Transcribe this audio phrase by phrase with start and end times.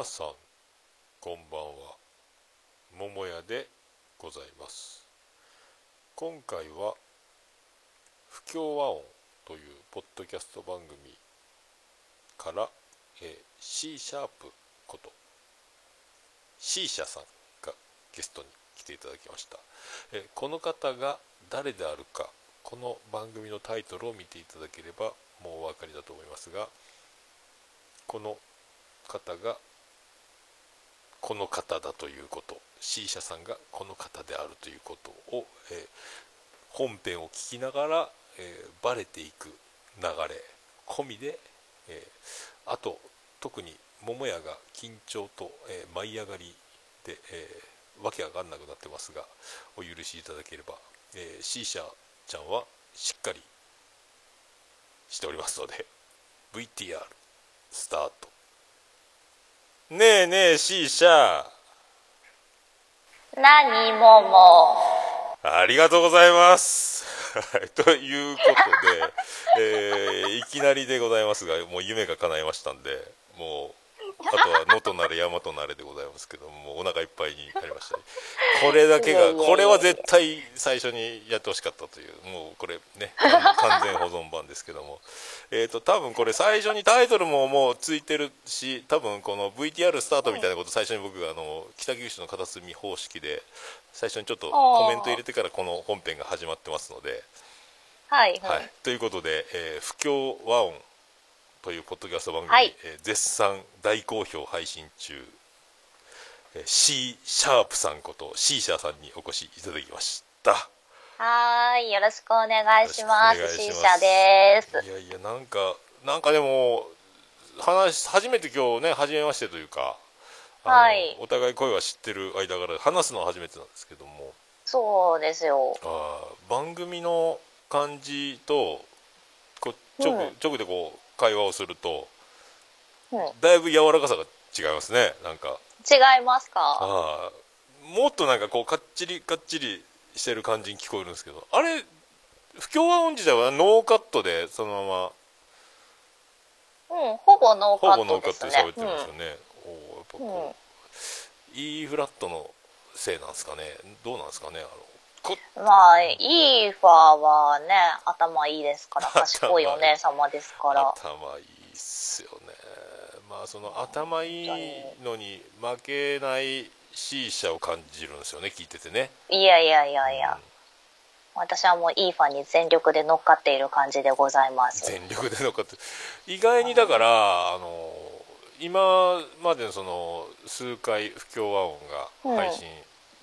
[0.00, 0.28] 皆さん
[1.20, 1.94] こんばんは。
[2.98, 3.68] 桃屋で
[4.18, 5.06] ございます。
[6.14, 6.94] 今回は
[8.30, 9.02] 不協和音
[9.44, 9.60] という
[9.90, 10.96] ポッドキャスト番組
[12.38, 12.70] から、
[13.20, 14.50] え、C シャープ
[14.86, 15.12] こと
[16.58, 17.22] C 社さん
[17.60, 17.74] が
[18.16, 18.46] ゲストに
[18.78, 19.58] 来ていただきました、
[20.12, 21.18] えこの方が
[21.50, 22.30] 誰であるか
[22.62, 25.12] この番組のタイトルを見ていただければ
[25.44, 26.68] もうお分かりだと思いますが
[28.06, 28.38] この
[29.06, 29.58] 方が
[31.30, 32.60] この方だということ。
[32.80, 35.86] C 社さんがこの方であるということを、えー
[36.70, 39.52] 本編を聞きながら、えーバレていく流
[40.02, 40.10] れ
[40.88, 41.38] 込みで、
[41.88, 42.98] えーあと
[43.38, 46.52] 特に桃屋が緊張と、えー舞い上がり
[47.04, 49.24] で、えーわけわかんなくなってますが
[49.76, 50.74] お許しいただければ、
[51.14, 51.84] えー、C 社
[52.26, 53.40] ちゃんはしっかり
[55.08, 55.86] しておりますので
[56.54, 56.98] VTR
[57.70, 58.39] スタート。
[59.90, 61.44] ねえねえ C 社
[63.36, 64.76] 何もも
[65.42, 67.04] ありがとうございます。
[67.36, 69.12] は いということで、
[69.58, 73.02] えーいきなりでございますが、もう夢が叶いましたんで、
[73.36, 73.74] もう、
[74.26, 77.96] あとは野となれ山となれでございますけども、お腹いっぱいになりました、
[78.60, 85.00] これだけが、これは絶対最初にやってほしかったという、もうこれね、完完全保存版ですけども、
[85.50, 93.42] えっ、と、多分これ最初にタイトルももうついてるし、多分この VTR スタートみたいなこと最初に僕があの、北九州の片隅方式で、
[93.92, 97.22] 最初にちょっとコメント入れてからこの本編が始まってますので、
[98.08, 98.56] はいはい。
[98.56, 98.70] はい。
[98.82, 100.74] ということで、えー不協和音
[101.62, 105.14] というポッドキャスト番組、はいえー絶賛大好評配信中、
[106.54, 110.52] えー C シャープさんこと C シャーさんにお越しいただきました
[111.18, 111.92] はーい。
[111.92, 113.36] よろしくお願いします。
[113.36, 114.86] しくお願い C します社です。
[114.86, 116.86] いやいやなんかなんかでも
[117.58, 119.96] 話初めて今日ね初めましてというか
[120.64, 124.32] はいお互い声は知ってる間から話すのは初めてなんですけども
[124.64, 125.76] そうですよ。
[125.82, 127.38] あー番組の
[127.68, 128.82] 感じと
[129.60, 132.08] こう直,、うん直でこう会話をすると
[133.12, 133.28] うん。
[133.42, 134.24] だいぶ柔らかさが
[134.58, 136.60] 違いますねなんか違いますか？
[136.80, 137.30] ああ
[137.94, 139.84] もっとなんかこうかっちりかっちり
[140.16, 141.84] してる感じに聞こえるんですけどあれ
[142.58, 145.12] 不協話音自体はノーカットでその
[146.90, 147.16] まうん。
[147.18, 148.64] ほぼノーカまほぼノーカットですね。
[148.64, 150.56] で喋ってるんですよね、おーやっぱこ
[151.54, 152.50] う、E フラットの
[152.94, 153.62] せいなんですかね
[154.04, 154.68] どうなんですかねあの。
[155.56, 157.66] まあ、イーファーはね、
[158.04, 160.88] 頭いいですから、賢いお姉様ですから。
[160.96, 162.54] 頭いいっすよね
[163.28, 164.48] まあその頭いい
[165.04, 170.38] のに負けない C 社を感じるんですよね聞いててねいやいやいやいや。
[171.36, 174.90] 私はもうイーファーに全力で乗っかっている感じでございます。
[174.90, 175.76] 全力でのかって
[176.26, 177.92] 意外にだからあの
[178.60, 181.78] 今までのその数回不協和音
[182.26, 182.66] が配信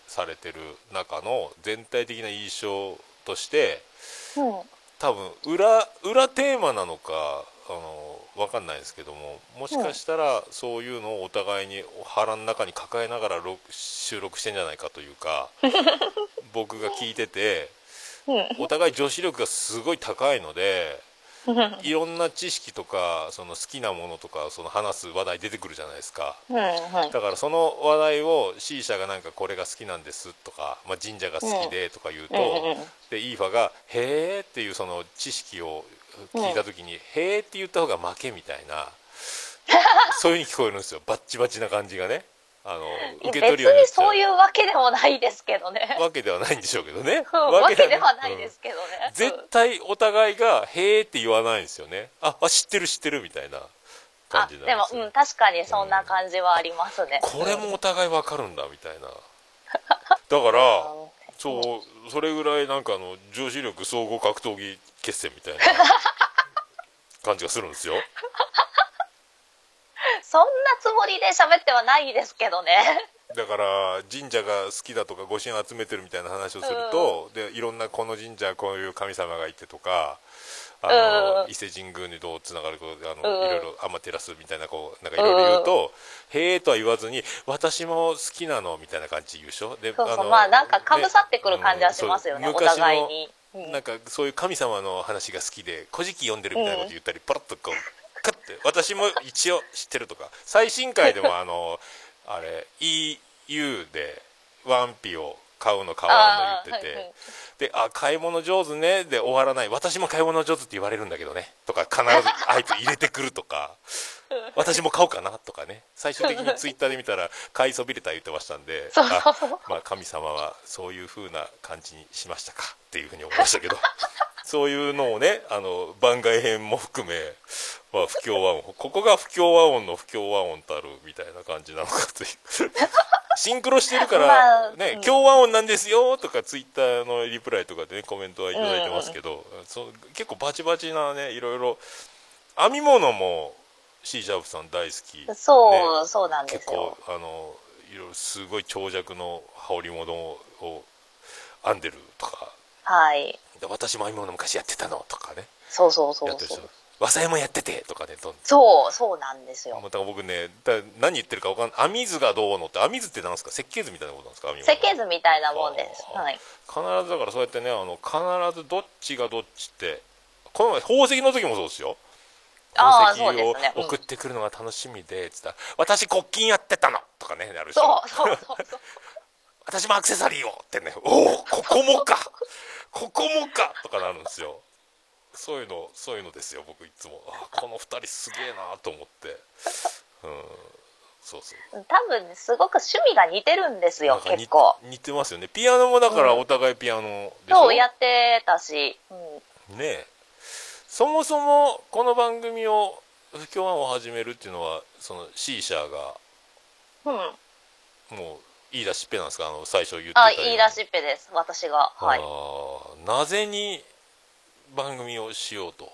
[0.07, 0.56] されてる
[0.94, 3.81] 中の全体的な印象として
[4.38, 4.62] うん。
[5.00, 15.50] 多分裏裏テーマなのかあの分かんないですけどももしかしたらそういうのをお互いに腹の中に抱えながら録収録してんじゃないかというか
[16.53, 17.69] 僕が聞いてて
[18.28, 18.47] うん。
[18.59, 21.00] お互い女子力がすごい高いので
[21.81, 26.35] いろんな知識とかその好きなものとかその話す話題出てくるじゃないですか。
[26.50, 26.58] うん。
[26.58, 26.59] う
[27.08, 27.12] ん。
[27.12, 35.86] だからその話題を C 社がなんかこれが好きなんですとか、まあ、神社が好きでとか言うと、うんうんでイーファが「へーっていうその知識を
[36.34, 38.90] 聞いた時に「へーって言った方が負けみたいな
[40.19, 41.02] そういう風に聞こえるんですよ。
[41.06, 42.25] バッチバチな感じがね
[42.70, 42.86] あの
[43.30, 45.96] 受け取別るようになっちゃにそういうわけでもないですけどね。
[46.02, 47.26] わけではないんでしょうけどね。
[47.32, 49.10] わけではなないですけどね。
[49.14, 52.10] 絶対お互いが「へーって言わないんですよね。
[52.20, 53.62] ああ知ってる知ってるみたいな
[54.28, 57.22] 感あじなんでもうん確かにそんな感じはありますね。
[57.24, 59.08] これもお互いわかるんだみたいな。
[60.28, 60.84] だから
[61.40, 65.63] そうそれぐらいなんかあの女子力総合格闘技決戦みたいな
[67.24, 67.94] 感じがするんですよ
[70.27, 70.47] そんな
[70.81, 72.71] つもりで喋ってはないですけどね。
[73.33, 80.19] だから神社が好きだとか御神集めてるみたいな話をすると、でいろんなこの神社はこういう神様がいてとか
[80.81, 85.94] あの、うん伊勢神宮にどうつながるかあの、うんいろいろ天照みたいなこうなんかいろいろ言うと
[86.31, 93.29] 「へえ」とは言わずに「私も好きなの」みたいな感じで言うでしょでそうそうのまあなんかかぶさってくる感じはしますよね、お互いに。
[93.56, 100.29] うんなんかそういう神様の話が好きで「古事記」読んでるみたいなこと言ったり、パラッとこうカッて私も一応知ってるとか。
[100.44, 101.79] 最新回でも あの
[102.27, 104.21] あれ EU で
[104.65, 107.13] ワンピを買うの買わんの言ってて、あーはいはい。
[107.57, 113.71] で「あ買い物上手ね」で終わらない「私も買い物上手って言われるんだけどね」とか必ずあいつ入れてくるとか
[114.56, 115.83] 私も買おうかなとかね。
[115.95, 119.35] 最終的にツイッターで見たら買いそびれた言ってましたんであ
[119.68, 123.77] まあ、神様はそういう風な感じにしましたかっていうふうに思いましたけど。
[124.44, 127.33] そういうのをねあの番外編も含め、
[127.91, 128.74] まあ、不協和音。
[128.77, 132.29] ここが不協和音の不協和音たるみたいな感じなのかという。
[133.35, 135.01] シンクロしてるから、まあねうん。
[135.01, 141.77] 協和音なんですよとかツイッターのリプライとかでねコメントはいただいてますけど、そう結構バチバチなねいろいろ。
[142.57, 143.53] 編み物も
[144.07, 146.98] シーシャープさん大好きそう、ねそうなんで結すよ。
[147.06, 147.56] 構あの
[147.94, 150.39] いろいろすごい長尺の羽織物を
[151.63, 152.51] 編んでるとか。
[152.83, 153.38] はい。
[153.59, 155.45] で私も編み物昔やってたのとかね。
[155.69, 156.69] そうそうそうそう。
[157.00, 159.80] 和裁もやっててとかねそうそうなんですよ。
[159.83, 163.51] だから僕ねだ何言ってるか分かんない編み図がどうのって編み図って何ですか？
[163.51, 164.48] 設計図みたいなことなんですか？
[164.48, 166.03] 編み物設計図みたいなもんです。
[166.15, 166.39] はい。
[166.65, 168.18] 必ずだからそうやってねあの必
[168.57, 170.01] ずどっちがどっちって
[170.53, 171.98] この前宝石の時もそうですよ
[172.77, 177.75] 宝石を送ってくるのが楽しみでつったら「私骨筋やってたの」とかねなるし。
[177.75, 178.35] そうそう。
[178.35, 178.79] そうそう
[179.65, 182.31] 私もアクセサリーをってねおおここもか
[182.89, 184.62] ここもかとかなるんですよ。
[185.33, 187.21] そういうのそういうのですよ僕いつも。
[187.27, 189.38] あこの2人すげえなと思って。
[190.24, 190.44] うん。
[191.21, 191.85] そうそう。
[191.85, 194.77] 多分すごく趣味が似てるんですよ結構。
[194.83, 195.50] 似てますよね。
[195.50, 200.07] ピアノもだからお互いピアノでしょ、そうやってたし、うん、ねえ
[200.98, 206.16] そもそもこの番組を不協和音を始めるっていうのはその C 社が
[207.06, 208.38] うん、もう
[208.72, 209.46] 言い出しっぺなんですか？
[209.46, 211.30] あの最初言ってたあ言い出しっぺです。
[211.36, 211.92] 私が。
[211.98, 212.22] はい。
[213.06, 213.84] なぜに
[214.76, 215.88] 番組をしようと？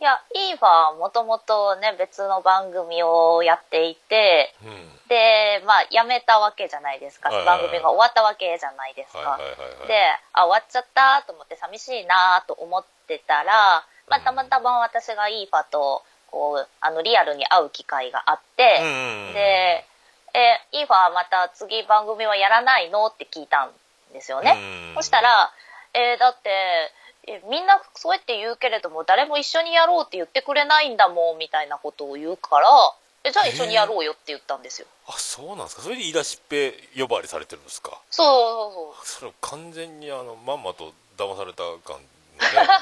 [0.00, 4.70] いやイーファはもともとね別の番組をやっていてうん。
[5.08, 7.58] でまあ辞めたわけじゃないですか、はいはいはい。
[7.62, 9.88] 番組が終わったわけじゃないですか、はいはいはいはい。
[9.88, 9.94] で
[10.32, 14.24] あ終わっちゃったと思って寂しいなと思ってたら、まあ、うん。
[14.24, 19.84] たまたま私がイーファとこうあのリアルに会う機会があって、うんで
[20.36, 23.72] 「えイーファまた次番組はやらないの?」って聞いたん
[24.12, 24.52] ですよね。
[24.52, 24.94] うん。
[24.94, 25.50] そしたら
[25.94, 26.92] 「えーだって
[27.28, 32.68] えみんなそうやって言うけれども誰も一緒にやろうって言ってくれないんだもん」みたいなことを言うから
[33.24, 34.86] 「えじゃあ一緒にやろうよ」って言ったんですよ。
[35.06, 35.82] あそうなんですか。
[35.82, 37.98] それで言い出しっぺ呼ばわりされてるんですか？
[38.10, 42.06] そうそうそうそれ完全にあのまんまと騙された感ね。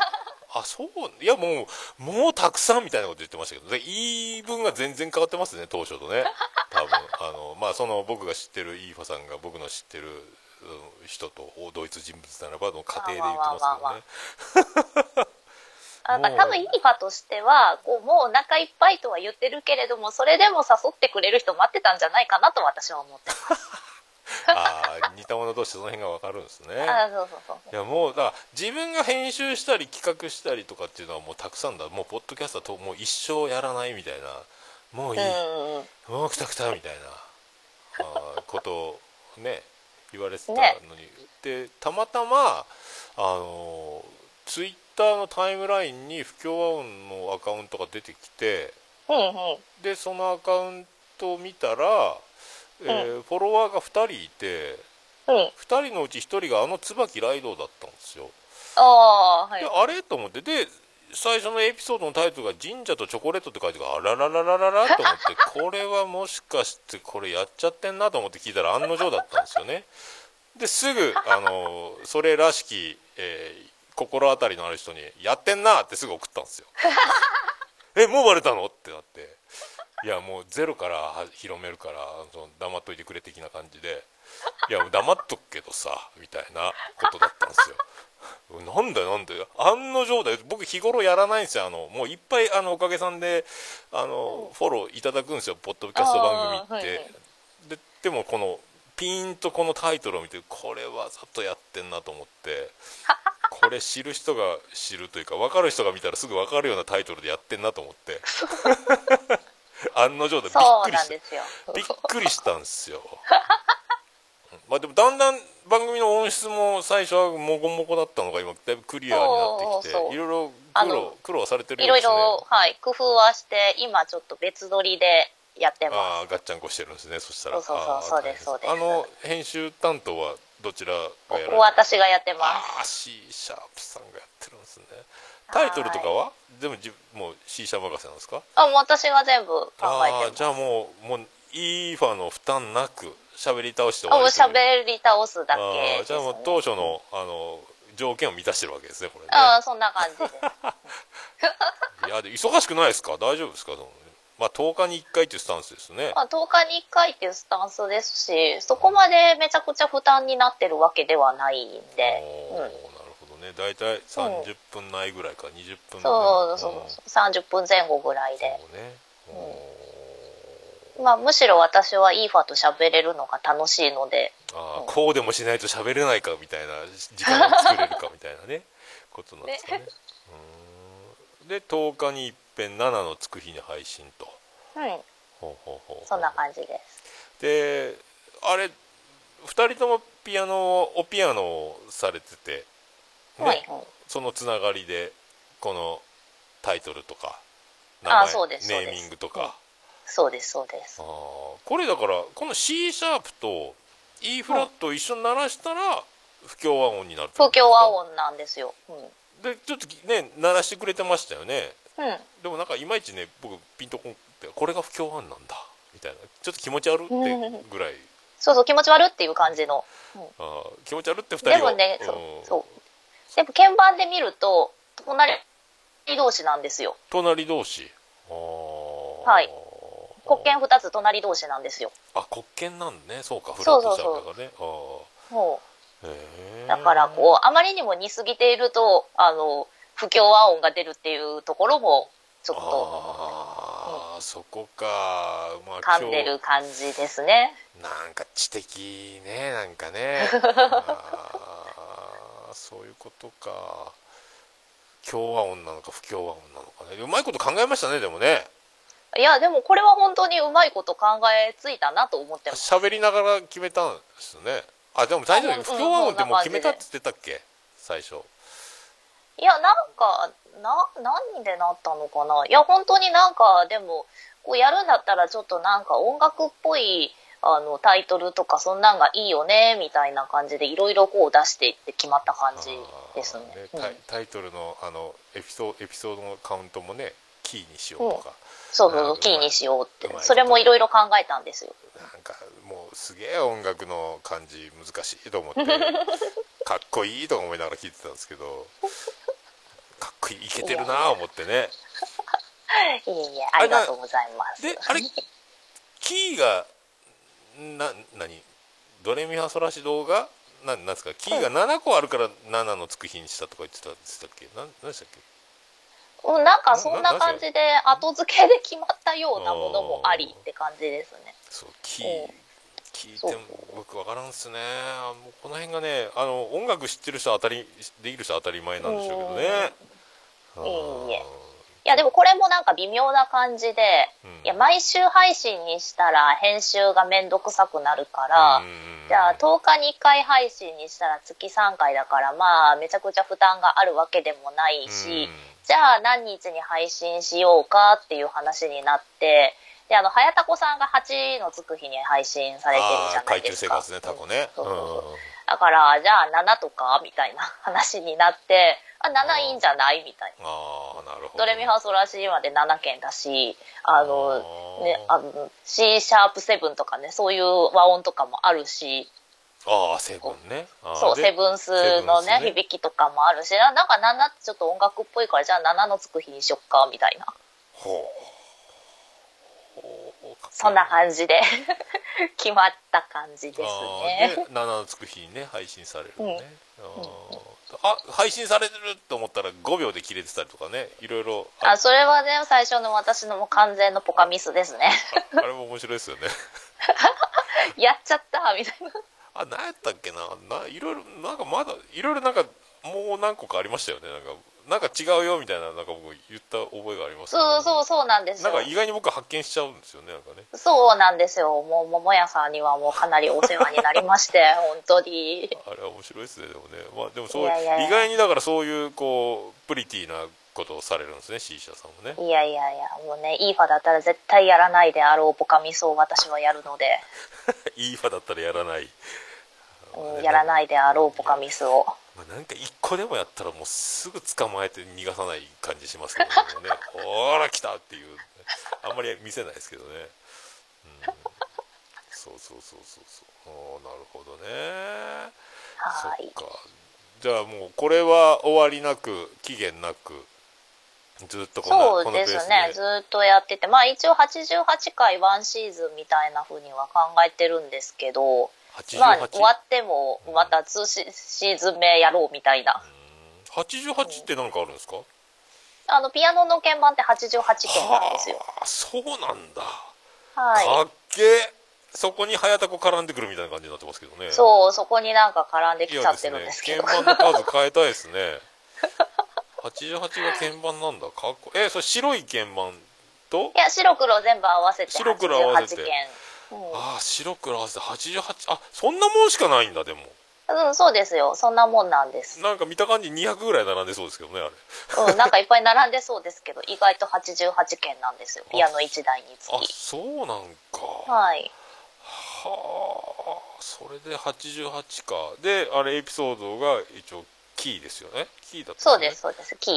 [0.54, 0.88] あそう。
[1.22, 1.66] いやも
[1.98, 6.24] うもうたくさんみたいなこと言ってましたけどで言い分が全然変わってますね当初とね。
[6.70, 6.90] 多分。
[7.20, 10.38] あのまあその僕が知ってるイーファさんが僕の知ってるうん
[11.06, 13.64] 人と同一人物ならばの過程で言ってます
[15.14, 15.26] けどね。
[16.06, 23.86] なんか多分イーファとしてはこうもうお腹いっぱいとは言ってるけれどもそれでも誘ってくれる人待ってたんじゃないかなと私は思ってます。
[24.48, 26.80] ああ似た者同士その辺が分かるんですね。
[26.88, 34.28] あそうそうそういやもうだから自分が編集したり企画したりとかっていうのはもうたくさんだもうポッドキャストともう一生やらないみたいな。
[34.92, 37.06] もういい、うんうんもうくたくたみたいな。
[37.98, 39.00] あーことを
[39.38, 39.62] ね
[40.16, 40.62] 言われてたのに、
[41.02, 41.08] ね。
[41.42, 42.64] でたまたま
[43.16, 44.04] あの
[44.46, 48.72] ツイッターのタイムラインに不協和音のアカウントが出てきて
[49.08, 49.32] うんうん。
[49.82, 50.86] でそのアカウン
[51.18, 52.16] トを見たら、
[52.82, 54.78] えーフォロワーが2人いて
[55.28, 55.36] うん。
[55.36, 58.30] 2人のうち1人があの椿ライドウだったんですよ。
[58.76, 59.60] ああはい。
[59.60, 60.02] であれ？
[60.02, 60.42] と思って。
[60.42, 60.68] で
[61.12, 69.84] 最初のエピソードのタイトルが「神社とチョコレート」って書いてあらあららららららと思ってこれはもしかしてこれやっちゃってんなと思って聞いたら案の定だったんですよね。
[70.56, 76.66] ですぐあのそれらしき、えー心当たりのある人に「やってんな」ってすぐ送ったんですよ。
[77.96, 78.66] えもうバレたの？
[78.66, 79.34] ってなって。
[80.04, 84.04] いやもうゼロからは広めるからその黙っといてくれ的な感じで。
[84.68, 87.76] いやもう黙っとくけどさみたいなことだったんですよ
[88.50, 91.66] なんだよなんだよ案の定だよ僕日頃やらないんですよ。
[91.66, 93.44] あのもういっぱいあのおかげさんで
[93.92, 95.56] あのフォローいただくんですよ。
[95.56, 97.14] ポッドキャスト番組って、あーはいはい。
[97.68, 98.60] ででもこの
[98.96, 102.70] ピーンとこのタイトルを見てこれわざとやってんなと思って。
[103.48, 108.20] これ知る人が知るというか分かる人が見たらすぐ分かるようなタイトルでやってんなと思って。
[109.94, 111.08] 案の定でびっくりし
[111.66, 113.02] たびっくりしたんですよ
[114.68, 119.28] まあでもだんだん番組の音質も最初はもこもこだったのが今だいぶクリアにな
[119.78, 122.12] ってきていろいろ苦労苦労はされてるいようですね。
[122.12, 127.62] ろいろ、はい、工夫はして今ちょっと別撮りでやってまああガッチャンコしてるんですねそしたら。
[127.62, 128.44] そうそうそうです。
[128.44, 130.92] そうですあの編集担当はどちら
[131.30, 134.84] がやら私がやってまああ C シャープさんがやってるんですね。
[135.52, 136.32] タイトルとかは？
[136.60, 138.40] でもじもう C 社任せなんですか？
[138.40, 140.28] すあもう私が全部考あえてます。
[140.28, 141.20] あじゃあもうもう
[141.52, 147.60] イーファの負担なく喋り倒して終わり喋り倒すだあけね、ーじゃあもう当初のあの
[147.96, 149.30] 条件を満たしてるわけですねこれね。
[149.32, 150.34] ああそんな感じです。
[152.06, 153.12] いやで忙しくないですか？
[153.12, 153.72] 大丈夫ですか？
[154.38, 156.12] まあ10日に1回っていうスタンスですね。
[156.14, 162.72] まあ、10日に1回っていうスタンスですしそこまでめちゃくちゃ負担になってるわけではないんで、おーなる
[163.20, 163.52] ほどね。
[163.56, 166.02] 大体30分ないぐらいか20分。
[166.02, 167.08] そうそううんそう。
[167.08, 168.94] 30分前後ぐらいで、そうね
[171.02, 174.32] まあ、むしろ私はイーファと喋れるのが楽しいので。
[174.54, 176.66] あーこうでもしないと喋れないかみたいな
[177.16, 178.62] 時間を作れるかみたいなね
[179.10, 179.86] ことなんですかね。
[181.48, 184.28] で10日に一遍7のつく日に配信と。
[184.76, 184.82] うん
[185.40, 187.42] ほうほうほうそんな感じです。
[187.42, 187.94] で
[188.42, 188.70] あれ
[189.44, 192.64] 2人ともピアノをおピアノをされてて、
[193.38, 193.82] ねはいはい。
[194.08, 195.12] そのつながりで
[195.60, 196.00] この
[196.62, 197.38] タイトルとか
[198.04, 198.90] あそうですそうです。
[198.90, 199.56] ネーミングとか、
[200.06, 201.00] そうですそうです。
[201.00, 201.06] あー。
[201.64, 203.74] これだからこの C シャープと
[204.22, 206.02] E フラットを一緒に鳴らしたら
[206.46, 208.74] 不協和音になる不協和音なんですよ。
[208.88, 211.72] うん、でちょっとね鳴らしてくれてましたよね。
[211.98, 215.56] うん、でもなんかいまいちね僕ピンとこんってこれが不協和音なんだ
[215.92, 216.18] みたいな。
[216.42, 217.94] ちょっと気持ち悪ってぐらい。
[218.38, 219.84] そうそう気持ち悪っていう感じの。
[220.14, 222.04] あー気持ち悪って2人がでもね、ん。
[222.04, 223.34] そうそう。
[223.34, 224.72] でも鍵盤で見ると
[225.04, 225.32] 隣
[226.16, 226.96] 同士なんですよ。
[227.10, 227.90] 隣同士。
[228.28, 229.65] はい
[230.26, 231.90] 黒鍵2つ隣同士なんですよ。
[232.14, 233.20] あ黒鍵なんね。
[233.22, 233.92] そうかフラットそう。
[233.92, 234.50] そうそうシャープがね。
[235.30, 235.60] も
[236.02, 236.06] あ。
[236.06, 242.08] ーへうーだからこうあまりにも似すぎているとあの不協和音が出るっていうところも
[242.42, 244.84] ちょっとああ、そこか。
[245.66, 247.52] まあ噛んでる感じですね。
[247.82, 250.28] なんか知的ねなんかね。
[250.32, 253.92] あーそういうことか。
[255.08, 256.96] 共和音なのか不協和音なのかね。
[257.00, 258.44] うまいこと考えましたねでもね
[259.18, 261.06] いやでもこれは本当にうまいこと考
[261.48, 262.74] えついたなと思ってます。
[262.74, 264.62] 喋りながら決めたんですね。
[264.94, 267.40] あでも大丈あ夫不協和音ってもう決めたって言ってたっけ？
[267.78, 268.16] 最初。
[269.38, 270.30] いやなんか
[270.62, 270.88] な
[271.34, 272.46] 何でなったのかな。
[272.46, 274.06] いや本当になんかでも
[274.42, 282.70] こうやるんだったらちょっとなんか音楽っぽいあのタイトルとかそんなんがいいよねみたいな感じでいろいろこう出していって決まった感じ
[283.14, 283.44] ですね。
[283.74, 288.32] うんタイタイトルのあのエピソードエピソードのカウントもねキーにしようとか、
[288.76, 290.14] そうそうそうキーにしようって。
[290.20, 291.74] それもいろいろ考えたんですよ。
[292.12, 295.64] なんかもうすげえ音楽の感じ難しいと思って
[296.64, 298.66] かっこいいと思いながら聞いてたんですけど
[299.98, 301.70] かっこいいいけてるなあ思ってね。
[303.06, 304.62] いえいえありがとうございます。
[304.62, 305.00] であれ
[306.00, 306.66] キーが
[307.58, 308.42] な何？
[309.02, 310.28] ドレミファソラシドが
[310.64, 311.14] ななんですか？
[311.14, 314.46] キーが7個あるから7のつく日にしたとか言ってたんでしたっけ？
[314.56, 315.20] なん何でしたっけ？
[316.24, 321.34] うんなんかそんな感じで後付けで決まったようなものもありって感じですね。
[321.50, 322.34] そうキうーん。
[322.92, 323.42] 聞いても
[323.76, 324.58] 僕分からんっすね。
[324.58, 327.66] あもうこの辺がねあの音楽知ってる人は当たり
[328.02, 329.72] できる人は当たり前なんでしょうけどね。
[330.56, 330.66] うん。
[330.66, 331.24] いえいえ。
[331.84, 334.30] いやでもこれもなんか微妙な感じで、うん。
[334.44, 345.28] いや毎週配信にしたら編集がめんどくさくなるから、うんじゃあ10日に1回配信にしたら月3回だからまあめちゃくちゃ負担があるわけでもないし、
[345.66, 349.52] じゃあ何日に配信しようかっていう話になって
[349.88, 353.74] であの早田子さんが8のつく日に配信されてるじゃないですか。
[353.74, 354.48] 海中生活ねタコね。
[354.54, 355.10] そうそうそう。
[355.10, 355.16] うん。
[355.46, 360.46] だからじゃあ7とかみたいな話になってあ7いいんじゃないみたいな。
[360.46, 361.44] ああなるほど。
[361.44, 364.84] ドレミファソラシまで7件だしあのあー。
[364.84, 367.44] ねあの C シャープ7とかねそういう
[367.74, 369.08] 和音とかもあるし
[369.66, 370.66] ああセブンね。
[370.94, 372.52] そうセブンスのねね。
[372.54, 377.26] 響きとかもあるしななんか7ってちょっと音楽っぽいからじゃあ7のつく日にしよっかみたいな。
[377.72, 378.36] ほう。
[380.50, 381.40] そんな感じで
[382.38, 386.40] 決まった感じですねで7のつく日にね配信されるのね、
[386.78, 394.90] あーあ配信されてると思ったら5秒で切れてたりとかねいろいろああそれはね最初の私のもう完全のポカミスですね
[395.36, 396.22] あれも面白いですよね
[397.76, 398.92] やっちゃったみたいな
[399.38, 400.18] あ何やったっけな。
[400.48, 402.44] ないろいろなんかまだいろいろなんか
[402.84, 404.08] もう何個かありましたよね。
[404.08, 404.34] なんか
[404.68, 407.60] なんか違うよみたいななんか僕言った覚えがありますけど。
[407.60, 408.52] そうそうそうなんですよ。
[408.52, 410.44] なんか意外に僕発見しちゃうんですよねなんかね。
[410.54, 411.62] そうなんですよ。
[411.62, 415.50] もう桃屋さんにはもうかなりお世話になりまして 本当に。
[415.66, 416.78] あれは面白いですねでもね。
[416.96, 420.26] まあでもそう意外にだからそういうこうプリティな
[420.56, 422.16] ことをされるんですね C 社さんもね。
[422.18, 426.98] いやいやいやもうねいいファだったら絶対やらないであろうポカミスを私はやるので、
[427.76, 428.88] いいファだったらやらない、
[429.96, 431.86] うん、やらないであろうポカミスを。
[432.16, 436.70] まあ、なんか一個でもやったらもうすぐ捕まえて逃がさない感じしますけどね。
[436.70, 438.18] ね ほら来たっていう
[438.82, 440.08] あんまり見せないですけどね、
[441.04, 441.14] うん、
[442.10, 443.82] そうそうそうそうそう。
[443.84, 445.32] なるほどね。
[445.76, 446.30] はい。
[446.34, 446.58] そっか。
[447.20, 450.26] じゃあもうこれは終わりなく期限なく
[451.28, 452.70] ずっとこのそうですね。
[452.72, 453.66] ずっとやってて。
[453.66, 458.22] まあ一応88回ワンシーズンみたいな風には考えてるんですけど。
[458.22, 458.50] 88、
[458.98, 462.82] まあ終わってもまた2シシーズン目やろうみたいな。
[463.52, 464.96] 88って何かあるんですか、
[465.88, 467.42] あのピアノの鍵盤って88
[467.72, 468.36] 件なんですよ。
[468.36, 469.62] はあそうなんだ、
[470.34, 470.66] はい。
[470.66, 471.52] かっけえ。
[471.94, 474.30] そこに早田子絡んでくるみたいな感じになってますけどね。
[474.30, 476.82] そうそこになんか絡んできいちゃってるんですけど。
[476.82, 478.38] 鍵盤の数変えたいですね。
[479.62, 481.08] 88が鍵盤なんだ。
[481.08, 482.74] かっこえそれ白い鍵盤
[483.30, 483.52] と？
[483.56, 485.82] いや白黒全部合わせて白黒合わせて。
[485.82, 485.86] 88
[486.52, 490.00] ああ白黒合わせて88あそんなもんしかないんだでも。
[490.48, 491.34] うん、そうですよ。
[491.34, 492.40] そんなもんなんです。
[492.40, 495.12] なんか見た感じ200ぐらい並んでそうですけどねあれ。
[495.12, 498.44] うん、なんかいっぱい並んでそうですけど意外と88件なんですよ。
[498.50, 501.12] ピアノ1台につあきそうなんか。
[501.12, 501.50] はい。
[502.04, 505.14] はあそれで88か。
[505.42, 507.24] であれエピソードが一応
[507.56, 508.28] キーですよね。
[508.42, 509.56] キーだったそうですそうです。
[509.58, 509.74] キー。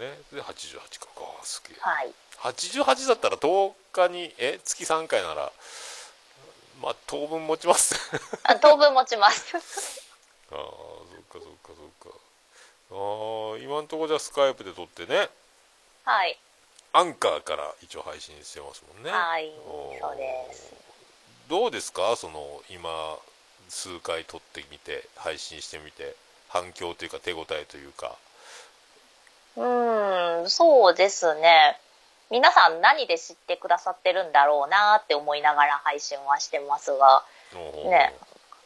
[0.00, 0.18] ね。
[0.32, 1.08] で88か。
[1.18, 1.78] あーすげえ。
[1.78, 2.14] はい。
[2.38, 5.52] 88だったら10日にえ月3回なら
[6.80, 7.94] まあ当分持ちます。
[8.44, 9.56] あ当分持ちます。
[10.50, 11.48] ああそっかそっか
[12.02, 12.16] そっか。
[12.92, 12.94] あ
[13.56, 15.28] あ今んとこじゃスカイプで撮ってね。
[16.04, 16.38] はい。
[16.92, 19.10] アンカーから一応配信してますもんね。
[19.12, 20.72] はいそうです。
[21.48, 22.16] どうですか？
[22.16, 23.18] その今
[23.68, 26.16] 数回撮ってみて配信してみて
[26.48, 28.16] 反響というか手応えというか。
[29.56, 31.78] うーんそうですね
[32.30, 37.22] 皆さん何で知ってくださってるんだろうなって思いながら配信はしてますが。
[37.90, 38.14] ね。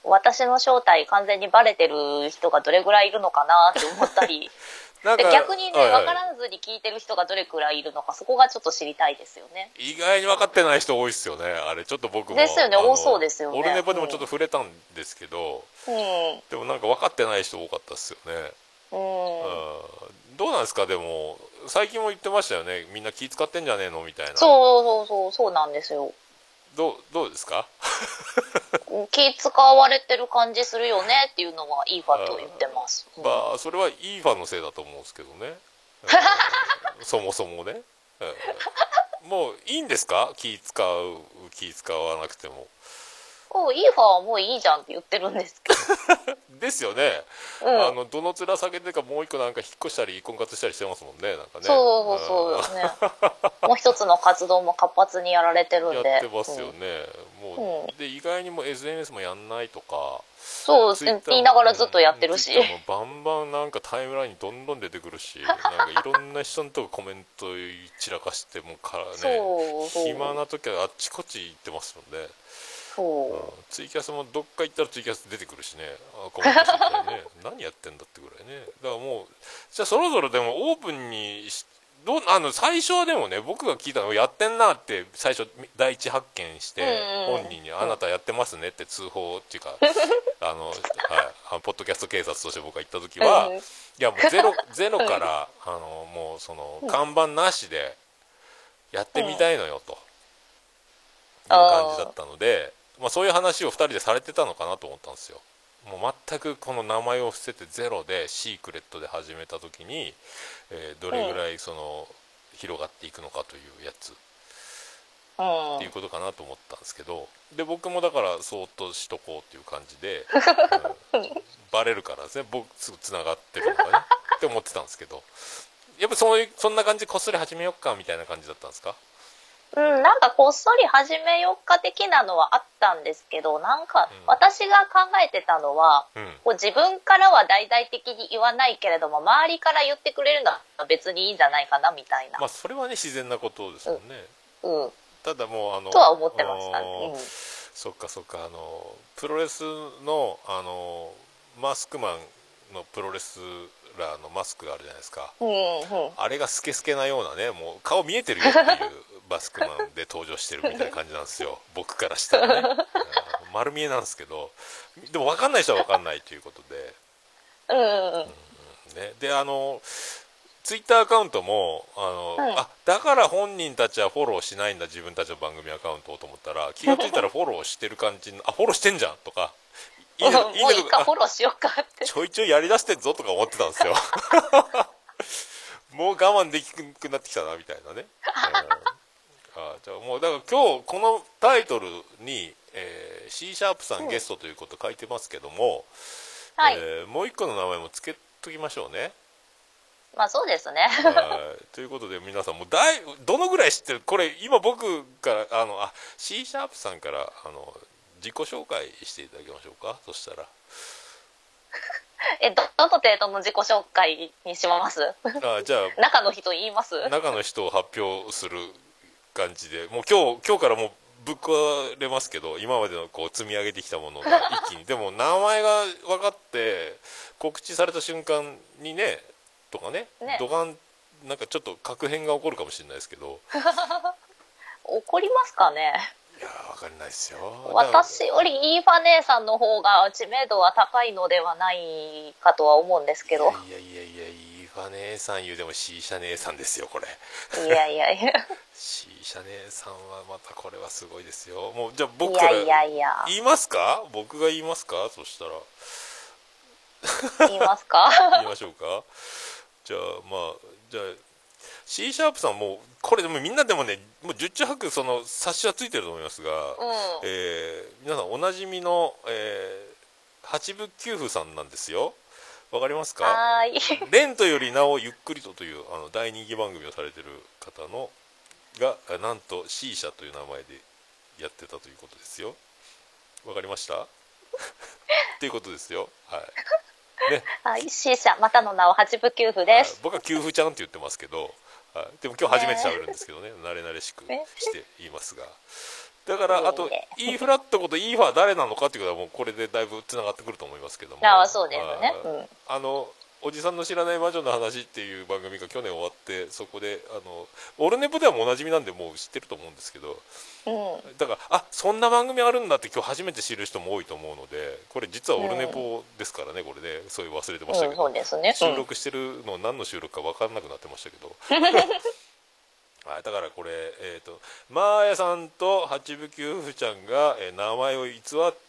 [0.05, 4.51] 私の正体完全にバレてる人がどれぐらいいるのかなって思ったり。
[5.05, 6.05] で逆にねはいはい。
[6.05, 9.71] 分からずに聞いてる人がどれくらいいるのかそこがちょっっと知りたいですよね。
[9.79, 11.45] 意外に分かってない人多いっすよね。
[11.45, 13.61] あれちょっと僕もですよね多そうですよね。
[13.61, 16.43] オルネポでもちょっと触れたんですけど、うん。
[16.49, 18.53] でもなんか分かってない人多かったっすよね、
[18.93, 19.43] うん。
[19.43, 19.47] う
[20.33, 20.87] ん、どうなんですか？
[20.87, 22.87] でも最近も言ってましたよね。
[22.93, 24.37] みんな気使ってんじゃねえのみたいな。
[24.37, 26.13] そうそうそうそうなんですよ。
[26.77, 27.67] どうどうですか？
[29.13, 33.25] 気使われてる感じするよねっていうのはイーファと言ってます、うん。
[33.25, 35.57] まあそれはいいファンのせいだと思うんですけどね、
[36.03, 36.09] うん。
[37.05, 37.81] そもそもね、
[39.23, 39.29] うん。
[39.29, 40.33] もういいんですか？
[40.37, 41.21] 気使う
[41.55, 42.67] 気使わなくても
[43.57, 45.73] おイーファはもういいじゃんって言ってるんですけ
[46.59, 47.23] ですよね、
[47.61, 51.65] ど、うん、あのどの面下げてかもう一個なんか引っ越したり婚活したりしてますもんねなんかね。
[51.65, 52.91] そうそうそうですね。
[53.63, 56.09] もう一つの活動も活発にやられてるんで。
[56.09, 57.07] やってますようんね、
[57.43, 62.53] もう、で意外にも SNS もやんないとかそう Twitter も言いながらずっとやってるし。
[62.87, 67.47] バンバンなんかタイムラインにどんどん出てくるし なんかいろんな人のとこコメント
[67.99, 69.41] 散らかしてもうからね
[69.91, 72.44] 暇な時はあっちこっち行ってますので、そ
[73.03, 73.65] う、うん。
[73.71, 75.85] ツイキャスもどっか行ったらツイキャス出てくるしね。
[76.15, 77.25] あコメントしてたりね。
[77.43, 78.67] 何やってんだってぐらいね。
[78.83, 79.27] だからもう
[79.73, 81.67] じゃあそろそろでもオープンにし
[82.05, 89.77] どうあの最初はでもね僕が聞いたのやってんなって最初第一発見してうんうん本人に「あなたやってますね」って通報っていうか
[90.41, 90.79] あの、はい、
[91.51, 93.63] あのポッドキャスト警察として僕が行った時は、うん
[93.97, 95.79] いやもうゼロゼロからあの
[96.13, 97.97] もうその看板なしで
[98.91, 105.41] やってみたいのよと、いう感じだったので、まあ、そういう話を2人でされてたのかなと思ったんですよ。
[105.91, 110.15] もう全くこの名前を伏せてゼロでシークレットで始めた時に、
[110.71, 112.09] えーどれぐらいその
[112.57, 114.11] 広がっていくのかというやつ。
[114.11, 117.29] うんっていうことかなと思ったんですけど。
[117.57, 120.25] で僕もだからそーっとしとこうっていう感じで、
[121.13, 122.47] うんバレるからですね。
[122.51, 123.91] 僕すぐつながってるのかね
[124.37, 125.23] って思ってたんですけど。
[125.99, 128.95] やっぱそういうそんな感じでこっそり始めよっかみたいな感じだったんですか？
[129.77, 134.27] うん、なんかこっそり始めよっか的なのはあったんですけどなんかうん。
[134.27, 136.33] 私が考えてたのは、うん。
[136.45, 144.25] こう自分からは大々的に言わないけれども周りから言ってくれるのは別にいいんじゃないかなみたいな、まあそれはね自然なことですもんね、
[144.63, 144.91] うん、
[145.23, 146.79] ただもうあのとは思ってました。
[146.79, 147.19] あのね。
[147.75, 149.65] そっかそっかあのプロレス
[150.05, 151.11] のあの
[151.61, 152.15] マスクマ
[152.71, 153.41] ンのプロレス
[154.01, 155.33] ラーのマスクがあるじゃないですか。
[155.41, 156.09] うんうんう。
[156.09, 158.67] んあれがスケスケなようなねもう顔見えてるよっていう
[159.29, 161.61] マスクマンで登場してるみたいな感じなんですよ。
[161.75, 163.53] 僕からしたらね、うん。
[163.53, 164.51] 丸見えなんですけど
[165.11, 166.95] でも分かんない人は分かんないということで。
[167.69, 167.79] うん。
[167.79, 168.23] うん。
[168.23, 168.35] うん
[168.95, 169.81] ね、であの
[170.65, 179.53] ツイッターアカウントもあの、うんあだから本人たちはフォローしないんだ自分たちの番組アカウントをと思ったら気が付いたらフォローしてる感じのあフォローしてんじゃんとか
[180.19, 182.05] いいねもういいかあフォローしようかって。
[182.05, 183.95] ちょいちょいやりだしてんぞとか思ってたんですよ。
[185.93, 188.07] もう我慢できなくなってきたなみたいなね、
[189.57, 189.63] うん。
[189.63, 191.89] あじゃあもうだから今日このタイトル
[192.21, 195.85] に、えー、C シャープさんゲストということ書いてますけども、
[196.57, 199.13] はい、えーもう一個の名前も付けときましょうね。
[200.17, 200.83] まあそうですね。
[200.83, 201.65] はい。
[201.75, 204.03] ということで皆さんもうだいどのぐらい知ってる？
[204.05, 207.77] これ今僕からあのあ C シャープさんからあの
[208.25, 209.99] 自己紹介していただきましょうか。
[210.07, 210.47] そしたら。
[212.41, 215.15] えどどの程度の自己紹介にします？
[215.43, 215.91] あじゃあ。
[216.01, 217.07] 中の人言います？
[217.11, 218.57] 中の人を発表する
[219.35, 219.89] 感じで。
[219.89, 220.91] もう今日今日からもう
[221.27, 224.87] ぶっ壊れますけど今までのこう積み上げてきたものが 一気に。
[224.87, 226.97] でも名前が分かって
[227.39, 229.23] 告知された瞬間にね
[229.71, 230.09] とかね。
[230.21, 230.37] ね。
[230.39, 230.79] ドカン
[231.25, 233.39] なんかちょっと確変が起こるかもしれないですけど。
[234.85, 235.93] 怒りますかね？
[235.95, 237.39] いやー分かんないですよ。
[237.73, 243.51] 私よりイーファ姉さんの方が知名度は高いのではないかとは思うんですけど。
[243.69, 244.31] いやいやいやいやい
[244.65, 247.07] いファ姉さん言うでも C 社姉さんですよこれ。
[247.65, 248.33] いやいやいや。
[248.75, 251.73] C 社姉さんはまたこれはすごいですよ。
[251.77, 253.25] もうじゃあい僕からやいやいや。
[253.29, 254.05] 言いますか？
[254.13, 255.09] 僕が言いますか？
[255.15, 255.51] そしたら。
[257.49, 258.11] 言いますか？
[258.41, 259.05] 言いましょうか？
[259.85, 260.55] じゃあまあ
[260.91, 261.05] じゃあ
[261.87, 266.57] C シャープさんもうこれでもみんなでもねもう十中八九その冊子はついてると思いますが、うん。
[267.25, 272.15] えー皆さんおなじみの、えー、八部九夫さんなんですよ。
[272.71, 273.25] わかりますか？
[273.25, 273.69] はー
[274.07, 277.27] いレントよりなおゆっくりとというあの大人気番組をされてる
[277.61, 278.11] 方の
[278.81, 280.81] があなんと C 社という名前で
[281.39, 282.55] やってたということですよ。
[283.47, 283.95] わかりました？
[284.03, 284.07] っ
[285.41, 286.09] ていうことですよ。
[286.27, 286.39] は
[287.29, 287.31] い。
[287.33, 287.45] ね。
[287.63, 289.85] はい、C 社またの名を八部九夫ではい。
[289.85, 290.01] す。
[290.03, 291.55] 僕は給付ちゃんって言ってますけど、
[291.95, 293.53] はい、でも今日初めて喋るんですけどね。
[293.63, 295.45] 慣れ慣れしくねして言いますが。
[296.27, 301.25] だからあと E フラットこと E ファー誰なのかっていうことはもうこれでだいぶつながってくると思いますけども。
[301.25, 302.49] ああ、そうですね。
[302.67, 303.09] あの
[303.47, 307.47] おじさんの知らない魔女の話っていう番組が去年終わってそこであの
[307.79, 310.19] オルネポではもうおなじみなんでもう知ってると思うんですけど
[310.67, 311.19] うん。
[311.19, 317.03] だからあそんな番組あるんだって今日初めて知る人も多いと思うのでこれ実はオルネポですからね、これね。
[317.09, 318.55] そういう忘れてましたうん、けど、そうですね。
[318.55, 321.37] 収録してるの何の収録か分かんなくなってましたけど
[323.15, 328.21] はい、だからこれ、えー、とマーヤさんと八部九夫ちゃんが、えー名前を偽っ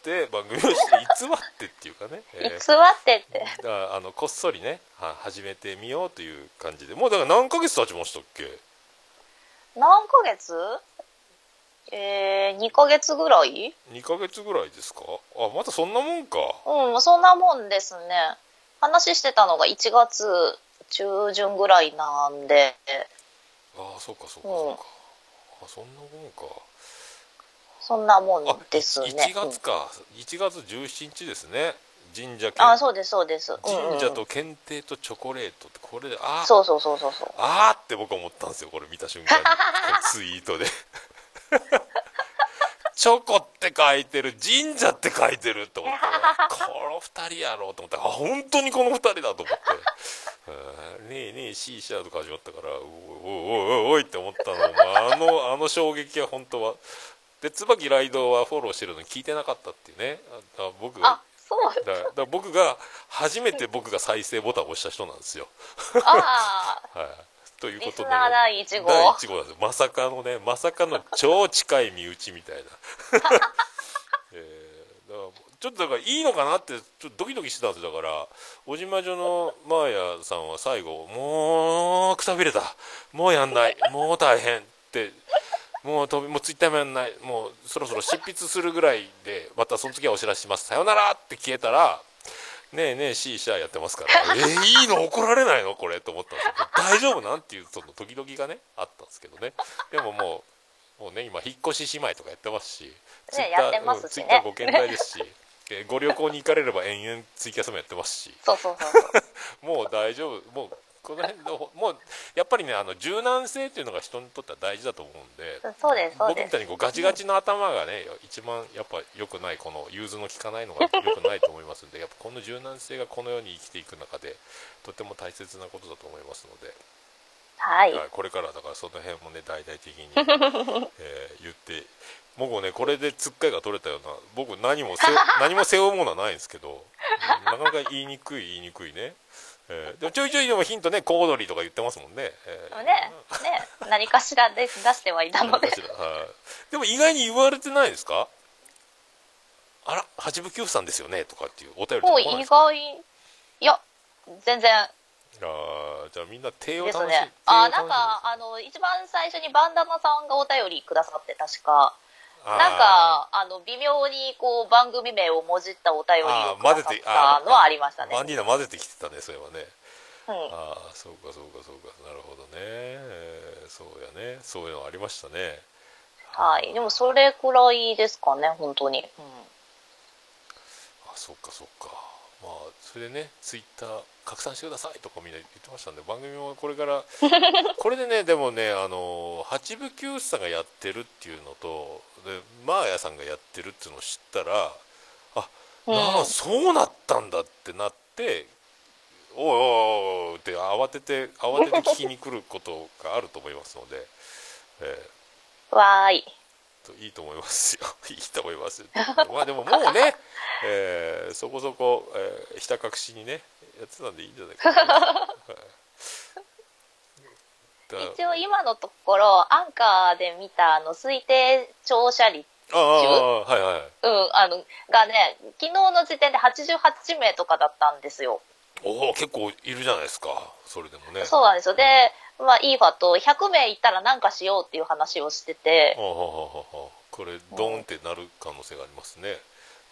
[0.04, 0.72] て番組をして
[1.18, 2.60] 偽ってっていうかね、えー。
[2.60, 3.44] ってって。
[3.56, 6.94] だからあのこっそりねは始めてみようという感じで。
[6.94, 8.44] もうだから何ヶ月経ちましたっけ？
[9.74, 10.54] 何ヶ月？
[11.92, 15.00] えー、2ヶ月ぐらい？2ヶ月ぐらいですか？
[15.36, 16.38] あまたそんなもんか。
[16.66, 18.36] うん、そんなもんですね。
[18.80, 20.24] 話してたのが1月
[20.90, 22.76] 中旬ぐらいなんで、
[23.78, 24.82] ああそうかそうかそうか、
[25.64, 26.44] あそんなもんか。
[27.80, 29.06] そんなもあんですね。
[29.10, 31.74] 1月か、1月17日ですね。
[32.14, 32.52] 神社うん。
[32.52, 32.78] あ、検。
[32.78, 33.52] そうです、そうです。
[33.52, 33.98] うんうん。
[33.98, 36.46] 神社と検定とチョコレートってこれであー。
[36.46, 37.28] そうそうそうそうそう。
[37.38, 39.44] あーって僕は思ったんですよこれ見た瞬間に。
[40.10, 40.66] ツイートで
[42.96, 46.00] チョコって書いてる神社って書いてるって思って。
[46.48, 47.96] この2人やろうと思って。
[47.96, 49.52] あ本当にこの2人だと思って
[50.48, 54.64] 「あーねえねえ C シャーとか始まったからおいおいおいおいって思ったのも
[54.96, 56.74] あの あの衝撃は本当は。
[57.42, 60.20] で椿ライドはフォローしてるのに聞いてなかったっていうね。
[60.58, 60.98] ああ僕
[61.46, 61.84] そう。
[61.84, 62.78] だからだ僕が
[63.08, 65.46] 初めて僕が再生ボタンを押した人なんですよ。
[66.02, 67.08] ああ、はい、
[67.60, 68.08] ということで。
[68.08, 68.88] 第1号。
[68.88, 72.62] 第1号ですまさかのねまさかの超近い身内みたいな、
[74.32, 77.90] えーだからちょっとだからいいのかなってちょっとドキドキしてたんですよ。
[77.90, 78.26] だから
[78.66, 82.62] 小島女のマーヤさんは最後もうくたびれた。
[83.12, 83.76] もうやんない。
[83.90, 85.12] もう大変って。
[85.82, 87.14] もう飛びもうツイッターもやんない。
[87.22, 90.66] もうそろそろ執筆するぐらいでまたその次はお知らせします。
[90.66, 92.00] さよならって消えたら
[92.76, 94.14] ねえねえ C 社やってますから。
[94.36, 95.02] えー、いいの？
[95.04, 95.74] 怒られないの？
[95.74, 96.00] これ？
[96.00, 97.20] と思ったんですけど大丈夫？
[97.22, 99.52] なんていうその時々がねあったんですけどね。
[99.90, 100.44] でもも
[101.00, 102.94] うもうね今引っ越し姉妹とかやってますし。
[103.30, 104.08] ツイッター、ますしね。
[104.10, 105.24] ツイッターご健在ですし。
[105.70, 108.32] えーご旅行に行かれれば延々ツイキャスもやってますし。
[108.44, 109.66] そうそうそう。
[109.66, 110.50] もう大丈夫。
[110.52, 111.96] もうこの辺のもう
[112.34, 116.58] やっぱりねあの柔軟性っていうのが人にとっては大事だと思うんでそうです、僕みた。
[116.58, 124.34] いにこうガチガチの頭がね一番やっぱ良くないこの融通の利かないのが良くないと思いますんでやっぱこの柔軟性がこの世に生きていく中で
[124.82, 126.74] とても大切なことだと思いますので、
[127.58, 127.94] はい。
[127.94, 130.10] はいこれからだからその辺もね大々的に、
[130.98, 131.86] えー言って
[132.38, 135.06] 僕ねこれでつっかいが取れたような僕何もせ
[135.40, 136.84] 何も背負うものはないんですけど
[137.44, 139.14] なかなか言いにくい言いにくいね、
[139.68, 142.78] えーでもちょいちょいでもヒントね小躍りとか言ってますもんね、えー。
[142.78, 143.10] ね、ね、
[143.90, 145.68] 何かしらで出してはいたので。
[145.68, 145.76] はい、
[146.70, 148.28] でも意外に言われてないですか？
[149.88, 153.80] あら八部九夫さんですよねとかっていうお便りとか意外、いや、
[154.44, 154.72] 全然。
[154.74, 157.32] あーじゃあみんな手をで楽しすね。
[157.44, 161.94] あ、なんか、あの、一番最初にバンダナさんがお便りくださって、確か。
[162.46, 168.14] なんか、あの、微妙にこう、番組名をもじったお便りをくださったのはありましたね。
[168.14, 169.66] バンディーナ混ぜてきてたねそれはね。
[170.28, 170.34] うん。
[170.54, 171.90] ああそうかそうかそうか。
[172.06, 173.88] なるほどね、えーそう
[174.22, 174.38] やね。
[174.42, 175.60] そういうのありましたね。
[176.32, 176.72] はい。
[176.72, 179.24] でもそれくらいですかね本当に、うん。
[181.08, 181.90] あそうかそうか
[182.46, 187.02] まあそれでねツイッター拡散してくださいとかみんな言ってましたんで番組もこれから
[187.76, 194.72] これでねでもねあの八部九さんがやってるっていうのとでマーヤさんがやってるっていうのを知ったら
[195.34, 195.48] あ
[195.86, 198.46] なあそうなったんだってなって
[199.34, 204.06] おいおいおいって慌てて慌てて聞きに来ることがあると思いますので、
[204.80, 205.10] え
[205.70, 206.24] わーい。
[206.26, 206.35] ー
[206.86, 207.86] といいと思いますよ。
[208.10, 208.88] いいと思いますよ。
[209.32, 210.14] まあでももうね、
[210.64, 213.42] えーそこそこ、えーひた隠しにね
[213.78, 215.54] やってたんでいいんじゃないかな、 はい。
[217.88, 228.40] だ一応今のところアンカーで見たあの推定乗車率ああああはいはいうん、あの、がね、昨日の時点で88名とかだったんですよ。
[228.82, 230.28] おお結構いるじゃないですか。
[230.66, 231.24] それでもね。
[231.24, 231.74] そうなんですよ。
[231.74, 235.96] で、まあ、イーファと100名いったら何かしようっていう話をしてて。
[237.16, 239.38] これドーンってなる可能性がありますね、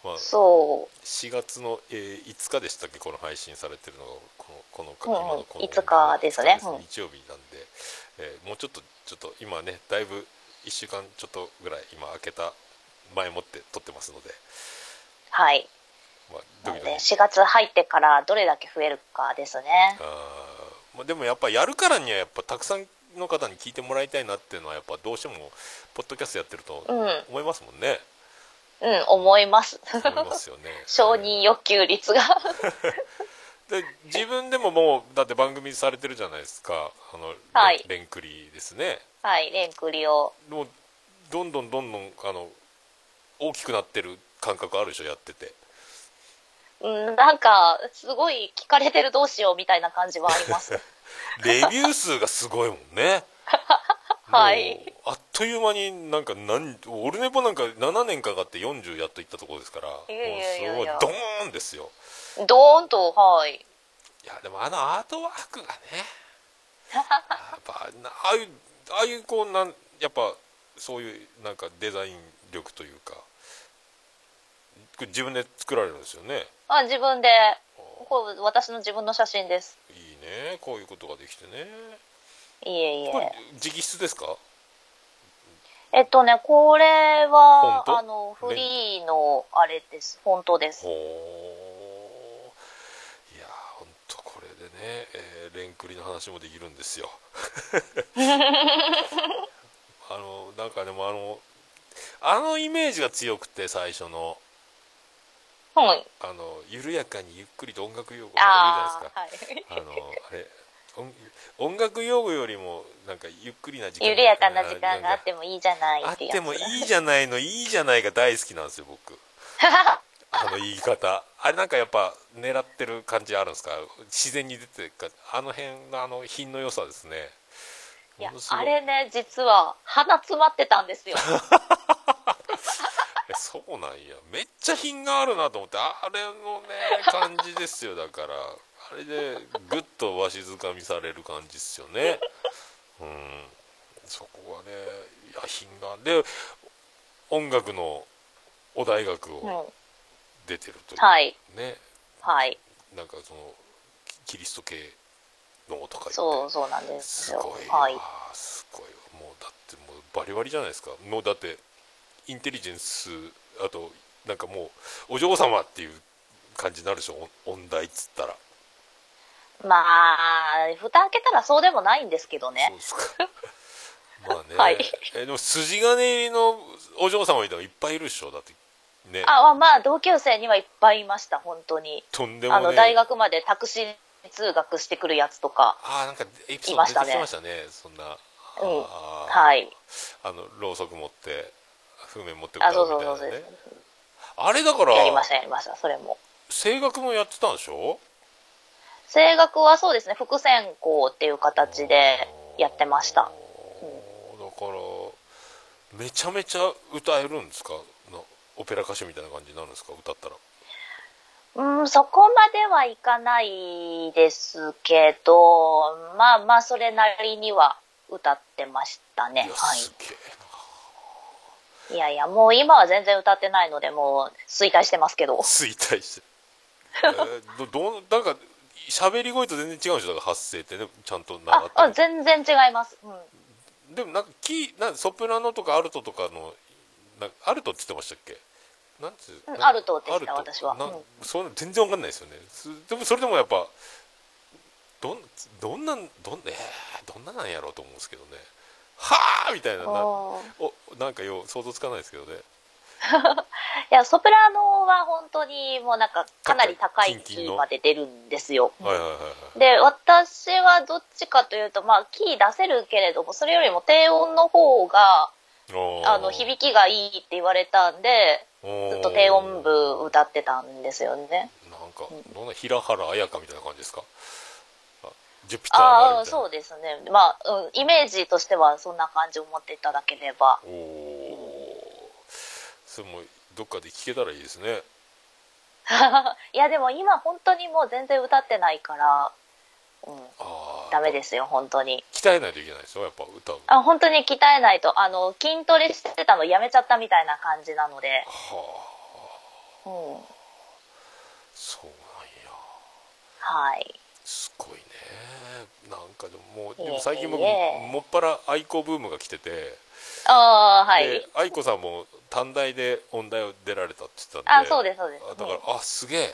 [0.03, 2.99] まあ、そ4月の、えー5日でしたっけ？
[2.99, 6.59] この配信されてるのがこのこの今のこの5日ですね。
[6.61, 7.65] 5日曜日なんで、
[8.19, 10.27] えーもうちょっとちょっと今ねだいぶ
[10.65, 12.53] 1週間ちょっとぐらい今開けた
[13.15, 14.33] 前もって撮ってますので、う。
[15.31, 15.67] はい。
[16.31, 16.91] まあ、ドキドキ。
[16.91, 19.97] 4月入ってからどれだけ増えるかですね。
[19.99, 20.64] あー
[20.95, 22.85] まあ、でもやっぱやるからにはやっぱたくさん
[23.17, 25.33] の方に聞いてもらいたいなっていうのはやっぱどうしても
[25.93, 27.09] ポッドキャストやってるとうん。
[27.29, 27.99] 思いますもんね、
[28.81, 29.79] うん、思います。
[29.93, 30.71] 思いますよね。
[30.87, 32.21] 承認欲求率が。
[33.69, 36.91] で自分でももうだって番組されてるじゃないですか。
[37.13, 37.83] あの、はい。
[37.87, 39.01] レンレンクリですね。
[39.23, 40.33] はい、レンクリを。
[40.49, 40.67] もう
[41.31, 42.47] どんどんどんどんあの
[43.39, 45.51] 大きくなってる感覚あるでしょやってて
[46.81, 50.79] うん、なんか、すごい聞かれてるどうしようみたいな感じはあります。
[51.43, 53.23] レビュー数がすごいもんね。
[54.27, 54.93] はい。
[55.05, 60.73] あっという間になんか何オルネポなんか7年かかって40やっといったところですからいやいやいやいや。
[60.73, 61.91] もうすごいドーンですよ。
[62.47, 63.55] ドーンと、はい。
[63.55, 66.05] いやでもあのアートワークがね。
[66.93, 67.05] やっ
[67.63, 68.49] ぱなああいう
[68.91, 70.33] ああいうこうなんやっぱ
[70.77, 72.19] そういうなんかデザイン
[72.51, 73.13] 力というか
[75.01, 76.47] 自分で作られるんですよね。
[76.67, 77.29] あ自分で、
[78.07, 79.77] これ私の自分の写真です。
[79.91, 80.57] いいね。
[80.61, 81.67] こういうことができてね。
[82.65, 83.29] いえいこれえ。
[83.63, 84.37] 直筆ですか？
[85.91, 90.19] えっとね、これは、あの、フリーの、あれです。
[90.23, 90.91] フォントですね、
[95.13, 97.09] えーレンクリの話もできるんですよ。
[100.09, 101.39] あのなんかでもあの
[102.21, 104.37] あのイメージが強くて最初の
[105.75, 106.03] うん。
[106.21, 109.73] あの緩やかにゆっくりと音楽用語とかああ、言うじゃないですか。
[109.75, 109.81] はい。
[109.81, 109.91] あの
[110.29, 110.47] あれ
[110.97, 111.13] 音
[111.57, 119.19] 音楽用語よりもなんかゆっくりな時間緩やかな時間があってもいいじゃないあっってもいいじゃないのいいじゃないが大好きなんですよ僕。
[120.31, 121.23] あの言い方。
[121.41, 123.71] あれなんかやっぱ狙ってる感じあるんですか？
[124.05, 127.29] 自然に出てるかあの辺のあの品の良さですね。
[128.17, 131.17] いやあれね、実は、鼻詰まってたんですよ。
[133.67, 138.35] えそうなんやめっちゃ品があるなと思ってあれのね 感じですよだから
[138.91, 142.19] あれでグッとわしづかみされる感じですよね
[142.99, 143.47] うん
[144.05, 144.71] そこはね
[145.31, 146.23] いや品がで
[147.29, 148.05] 音楽の
[148.75, 149.73] お大学うんを。
[150.47, 151.35] 出てるという、はい。
[151.55, 151.75] ね
[152.21, 152.57] はい。
[152.95, 153.53] なんかその
[154.05, 154.93] キキリスト系
[155.69, 157.39] のとかそう、そうなんですよ。
[157.41, 157.95] すごいはい。
[157.95, 158.01] わ
[158.33, 161.57] すごいわもうだってもうバリバリじゃないですかもうだって
[162.27, 163.09] インテリジェンス
[163.63, 163.91] あと
[164.25, 164.71] なんかも
[165.09, 165.91] うお嬢様っていう
[166.57, 167.29] 感じになるでしょ？
[167.45, 168.35] 音音大っつったら、
[169.65, 172.67] まあ、蓋開けたらそうでもないんですけどね。
[172.69, 172.77] そう。
[172.77, 173.29] ですか。
[174.27, 174.77] まあね、 はい。
[175.13, 176.59] えでも筋金入りの
[176.99, 178.31] お嬢様みたいなのいっぱいいるでしょ？
[178.31, 178.53] だって
[179.11, 179.23] ね。
[179.27, 182.03] あ、まあ、同級生にはいっぱいいました、本当に。
[182.11, 183.95] とんでもねあの、大学までタクシー
[184.31, 185.77] 通学してくるやつとか。
[185.83, 187.07] ああなんかエピソード出いましてたね。
[187.07, 187.67] きてましたね。
[187.69, 188.17] そんな、
[188.57, 189.71] はい。
[190.23, 191.51] あのろうそく持って
[192.07, 193.45] 譜面持ってあ、歌そううみたいなねそうそうそう。
[194.37, 196.17] あれだからやりました、やりました、それも。
[196.49, 197.99] 声楽もやってたんでしょ？
[199.13, 203.21] 声楽はそうですね、副専攻っていう形でやってました。
[203.21, 203.31] だか
[204.67, 207.73] らめちゃめちゃ歌えるんですか？
[208.11, 208.19] な
[208.57, 209.93] オペラ歌手みたいな感じになるんですか？
[209.93, 210.35] 歌ったら
[211.57, 217.77] うん、そこまではいかないですけど、まあまあ、それなりには
[218.09, 219.49] 歌ってましたね。
[219.55, 219.79] はい。
[219.79, 220.17] すげえ
[221.91, 225.37] いやいや、もう今は全然歌ってないので、もう衰退してますけど。
[225.37, 225.43] な。
[225.43, 226.21] 衰退して。
[227.03, 228.37] えーど どうなんか
[228.89, 230.13] 喋り声と全然違うんでしょ？
[230.15, 233.19] だから発声ってねちゃんとああ全然違います、うん、る
[233.95, 236.53] でもなんかキーなんソプラノとかアルトとかの
[237.19, 238.37] なアルトって言ってましたっけ？
[238.99, 240.33] なんつううんなアルトでしたアルト。
[240.53, 240.75] 私は。
[240.75, 241.05] なうん。
[241.23, 242.39] そういうの全然わかんないですよね。
[242.49, 243.67] すでもそれでもやっぱ
[245.01, 248.37] どんどんなんどん,、えーどんななんやろうと思うんですけどね
[248.97, 250.41] はあみたいななお
[250.97, 252.39] なんかよう想像つかないですけどね。
[253.91, 259.17] いやソプラノは本当にもうなんかかなり高いキーまで出るんですよ、はいはいはいは
[259.55, 265.29] いで私はどっちかというとまあキー出せるけれどもそれよりも低音の方が
[266.05, 271.51] あの響きがいいって言われたんでずっと低音部歌ってたんですよね。
[271.69, 274.01] なんかどんな平原綾香みたいな感じですか？
[274.01, 274.03] あ
[275.47, 277.09] ジュピターがああそうですね。
[277.11, 280.59] まあ、うん、イメージとしてはそんな感じを持っていただければ。
[280.65, 282.11] おお
[282.85, 283.21] それも
[283.55, 284.81] どっかで聞けたらいいですね。
[286.53, 289.31] いやでも今本当にもう全然歌ってないから、
[290.03, 290.29] うん、
[290.91, 292.03] ダメですよ本当に。
[292.11, 294.99] 鍛えないといけないですよやっぱ歌うあ本当に鍛えないと。
[294.99, 298.81] あの筋トレしてたのやめちゃったみたいな感じなので、は
[299.85, 299.89] あ。
[299.89, 300.25] うん、
[301.53, 301.93] そうなん
[302.43, 302.51] や。
[303.39, 303.99] はい。
[304.23, 304.84] すごいね
[305.89, 309.77] なんかでももう最近僕もっぱら愛子ブームが来てて。
[310.27, 311.07] ああはい。
[311.07, 314.49] で愛子さんも短大で音大を出られたって言ってたんで。
[314.49, 315.23] あそうですそうです。
[315.31, 316.33] あだから、あすげえ。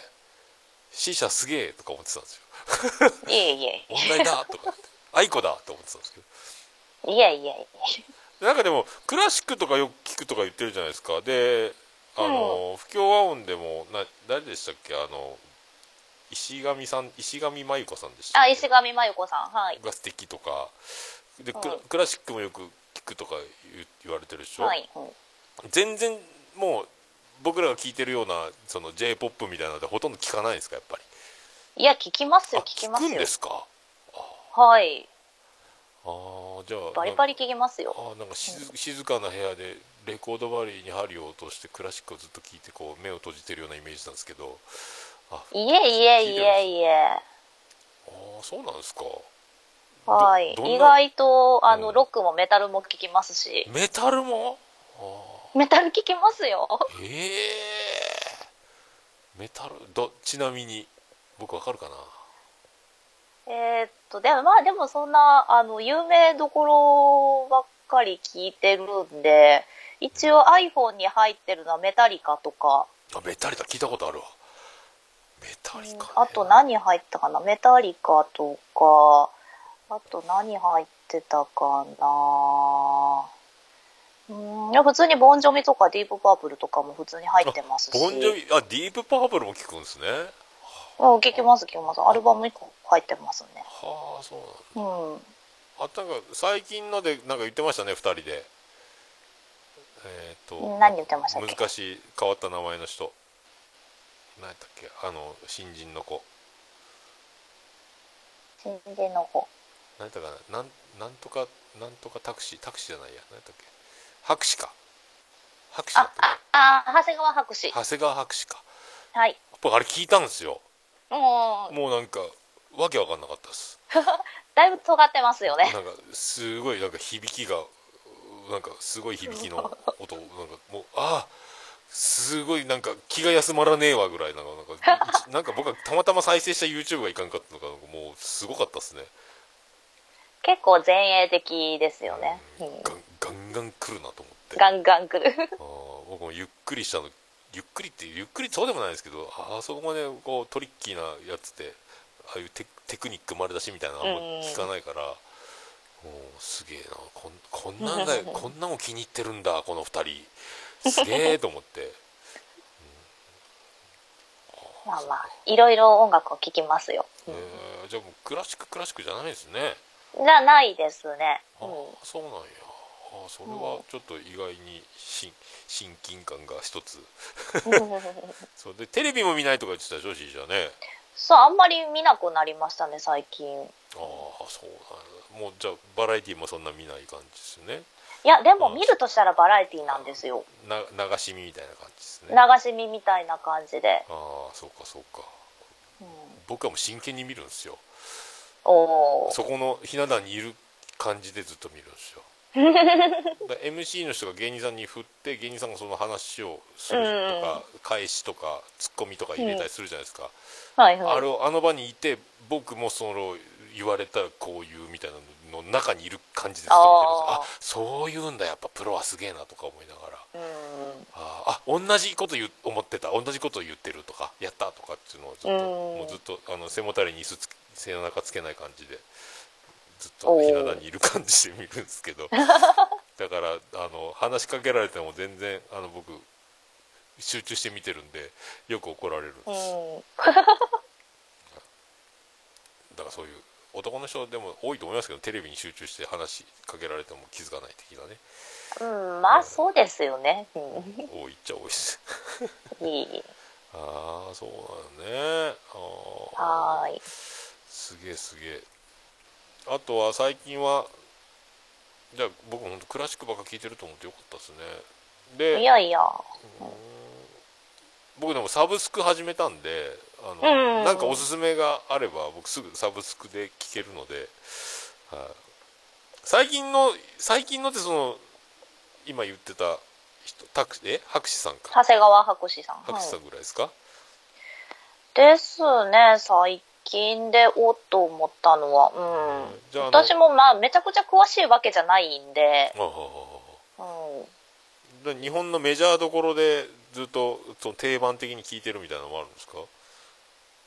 [0.91, 3.11] C 社すげえとか思ってたんですよ。
[3.29, 3.85] いえいえ。
[3.89, 4.81] 音大だとか言って。
[5.13, 6.19] 愛子だと思ってたんですけ
[7.05, 7.11] ど。
[7.13, 7.65] いえいえい
[8.41, 11.21] えなんかでもクラシックとかよく聞くとか言ってるじゃないですか。
[11.21, 11.73] で
[12.17, 14.95] あの、不協和音でもな誰でしたっけ？
[14.95, 15.37] あの
[16.31, 19.79] 石上さん石上真由子さんでしたあ石上真由子さんはい。
[19.83, 20.69] が素敵とか。
[21.43, 21.79] でクラはい。
[21.89, 22.61] クラシックもよく
[22.93, 23.35] 聞くとか
[24.03, 25.07] 言われてるでしょ、はい、うん
[25.71, 26.17] 全然
[26.55, 26.87] もう
[27.43, 30.97] 僕らが聞いてるようなその j p o p みたいなのでほとんど聞かないんですかやっぱ
[31.77, 31.83] り？
[31.83, 33.09] いや聞きますよあ聞きますよ。
[33.09, 33.65] くんですか？
[34.53, 35.07] はい。
[36.05, 37.95] ああじゃあバリバリ聞きますよ。
[37.97, 44.57] あーなんか静静かな部屋でレコード針に針を落としてクラシックをずっと聴いてこう目を閉じてるようなイメージなんですけど。
[44.63, 45.10] あ
[45.53, 47.07] いえいえいえいえ。
[47.07, 49.03] あーそうなんですか。
[50.05, 50.53] はい。
[50.53, 51.81] 意外とあうん。
[51.81, 53.65] のロックもメタルも聞きますし。
[53.73, 54.57] メタルも？
[54.99, 56.67] あメタル聞きますよ。
[56.99, 57.39] ーええ
[59.37, 59.75] メタル？
[59.93, 60.87] どちなみに
[61.39, 61.95] 僕わかるかな？
[63.47, 69.65] えーっとでもまあでもそんなあの有名どころばっかり聞いてるんで
[69.99, 74.25] 一応 iPhone に入ってるのはメタリカとか、あメタリカ聞いたことあるわ
[75.41, 77.39] ね、あと何入ったかな？
[77.39, 79.29] メタリカとか。
[79.89, 83.25] あと何入ってたかな？
[84.29, 84.71] うん。
[84.71, 87.99] いや普通にボンジョビとかディープパープルとかも普通に入ってますし。
[87.99, 88.45] ボンジョビ？
[88.51, 90.05] あディープパープルも聞くんですね。
[90.99, 92.01] うん聞きます聞きます。
[92.01, 93.63] アルバム1個入ってますね。
[93.65, 94.91] はあそうなんだ。
[94.91, 95.21] うん。
[95.79, 96.01] あなんか
[96.33, 98.45] 最近のでなんか言ってましたね2人で。
[100.03, 101.55] えっ、と何言ってましたっけ？
[101.55, 103.11] 難しい変わった名前の人
[104.41, 104.89] 何やったっけ？
[105.03, 106.21] あの新人の子。
[108.61, 109.47] 新人の子。
[109.99, 110.57] 何やったかな？
[110.57, 111.47] なんなんとか
[111.79, 113.21] なんとかタクシータクシーじゃないや。
[113.29, 113.65] 何やったっけ？
[114.23, 114.73] 博士か。
[115.71, 116.11] 博士っあ
[116.51, 118.61] あ長谷川博士長谷川博士か。
[119.13, 119.37] はい。
[119.61, 120.59] 僕あれ聞いたんですよ。
[121.09, 121.73] もう。
[121.73, 122.19] もうなんか
[122.77, 123.79] わけわかんなかったです。
[124.55, 125.71] だいぶ尖ってますよね。
[125.71, 127.55] なんかすごいなんか響きが
[128.49, 130.15] なんかすごい響きの音。
[130.17, 131.27] なんかもうああ
[131.93, 134.51] すごいなんか気が休まらねえわぐらいなんか
[134.87, 139.05] なんか なんか僕はたまたま再生した YouTube がいかんかったのかもうすごかったですね。
[140.41, 142.81] 結構前衛的ですよね、うん。
[142.81, 144.55] ガンガンガン来るなと思って。
[144.55, 145.31] あガンガン来る。
[145.31, 145.57] ー
[146.09, 147.09] 僕もゆっくりしたの
[147.53, 151.73] ゆっくりってゆっくりそうでもないですけどああそこまでこうトリッキーなやつで
[152.27, 155.15] ああいうテテクニック丸出しみたいなのあんま聞かないから、も
[156.05, 156.95] うすげえな。
[157.13, 160.25] こんこんなんが こんなも気に入ってるんだこの2人
[160.89, 161.91] すげえと思って。
[164.85, 167.87] まあまあいろいろ音楽を聴きますよ、えー。
[167.87, 169.75] じゃあもうクラシッククラシックじゃないですね。
[170.15, 171.73] じゃないですね、ああうん。
[172.03, 172.39] そうなんや。
[173.13, 175.31] ああそれはちょっと意外に親
[175.67, 176.97] 親近感が一つ。
[178.57, 180.71] そうでテレビも見ないとか言ってたでしょしーちゃんね。
[181.15, 183.61] そうあんまり見なくなりましたね最近。
[183.61, 187.83] ああそうなんやもうじゃあバラエティもそんな見ない感じですよね
[188.23, 188.75] いやでもうん。
[188.75, 190.43] 見るとしたらバラエティなんですよ。
[190.67, 192.35] な流し見みたいな感じですね。
[192.35, 195.23] 流し見みたいな感じで、ああそうかそうか。
[196.01, 196.07] うん、
[196.47, 197.77] 僕はもう真剣に見るんですよ。
[198.63, 200.53] おおそこのひな壇にいる
[200.97, 202.21] 感じでずっと見るんですよ。
[203.47, 210.29] だ MC の人が芸人さんに振って芸人さんがその話をするとか、返しとかツッコミとか入れたりするじゃないですか、
[210.75, 211.17] はいはい。
[211.17, 212.17] あれをあの場にいて
[212.49, 213.37] 僕もその
[213.73, 215.17] 言われたらこういうみたいな
[215.63, 216.69] 中にいる感じです。
[216.71, 218.45] あそういうんだ。
[218.45, 220.17] やっぱプロはすげえなとか思いながら。
[220.35, 221.07] うん。
[221.13, 221.83] あー。
[221.85, 223.11] あ同じこと言う思ってた。
[223.11, 225.57] 同じこと言ってるとかやったとかっていうのをずっとうん。
[225.99, 228.99] もうずっとあの背もたれに椅子つけ背中つけない感じで
[229.99, 232.29] ずっとひな壇にいる感じで見るんですけど。
[233.17, 236.11] だからあの話しかけられても全然あの僕
[237.19, 238.31] 集中して見てるんで
[238.67, 240.03] よく怒られるんです、うん。
[240.25, 240.43] だか
[243.05, 243.43] らそういう
[243.73, 248.17] 男の人でも多いと思いますけどテレビに集中して話しかけられても気づかない的なね
[248.79, 250.47] うん、まあそうですよね。
[250.55, 250.61] うん。
[250.63, 251.99] 多いっちゃ多いです
[252.81, 253.23] いい。
[253.73, 254.49] ああそう
[255.01, 255.11] なの
[255.49, 257.01] ねあーはーい。
[257.03, 258.61] すげえすげえ
[259.67, 260.85] あとは最近は
[262.15, 264.55] じゃあ僕も本当クラシックばっか聞いてると思ってよかったですね
[265.35, 265.99] いでやいや。
[268.19, 274.27] 僕でもサブスク始めたんであうんうんうんのなんかおすすめがあれば僕すぐサブスクで聞けるので、
[275.09, 275.19] はい
[276.23, 278.15] 最近の最近のってその
[279.07, 279.79] 今言ってた
[280.23, 281.01] 人タクえ？
[281.07, 282.75] 博士さんか長谷川博士さん。
[282.85, 283.71] 博士さはいんぐらいですか、
[285.15, 288.91] ですね、最近でおっと思ったのは。
[288.95, 289.59] うん。
[289.71, 292.71] じゃああの私もまあめちゃくちゃ詳しいわけじゃないんで。
[292.77, 293.83] ああああ
[295.07, 295.15] うん。
[295.15, 299.57] で日本のメジャーどころでずっとその定番的に聴いてるみたいなのもあるんですか？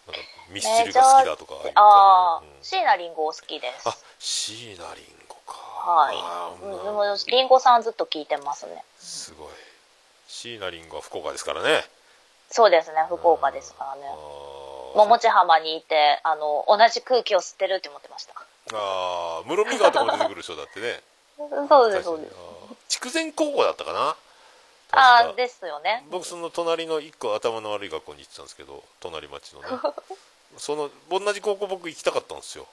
[0.07, 3.89] なんかミスチルが好きだとかああいうん、椎名林檎好きです。
[3.89, 5.55] あ椎名林檎か
[5.91, 6.17] はい
[6.65, 6.97] うん。
[6.97, 8.85] 林檎さんずっと聞いてますね。
[8.99, 9.49] すごい
[10.29, 11.85] 椎名林檎は福岡ですからね
[12.51, 14.03] そうですね、福岡ですからね。
[14.95, 18.35] 桃地浜にいて、あの、同じ空気を吸ってるって思ってました。
[18.73, 21.03] あー室見川とかも出てくる人だってね
[21.69, 22.35] そうです、そうです。
[22.89, 24.17] 筑前高校だったかな
[24.93, 26.05] ああ、ですよね。
[26.11, 29.69] 僕その隣の一個頭の悪い学校に行ってたんですけど隣町のね。
[30.57, 32.67] その同じ高校僕行きたかったんですよ。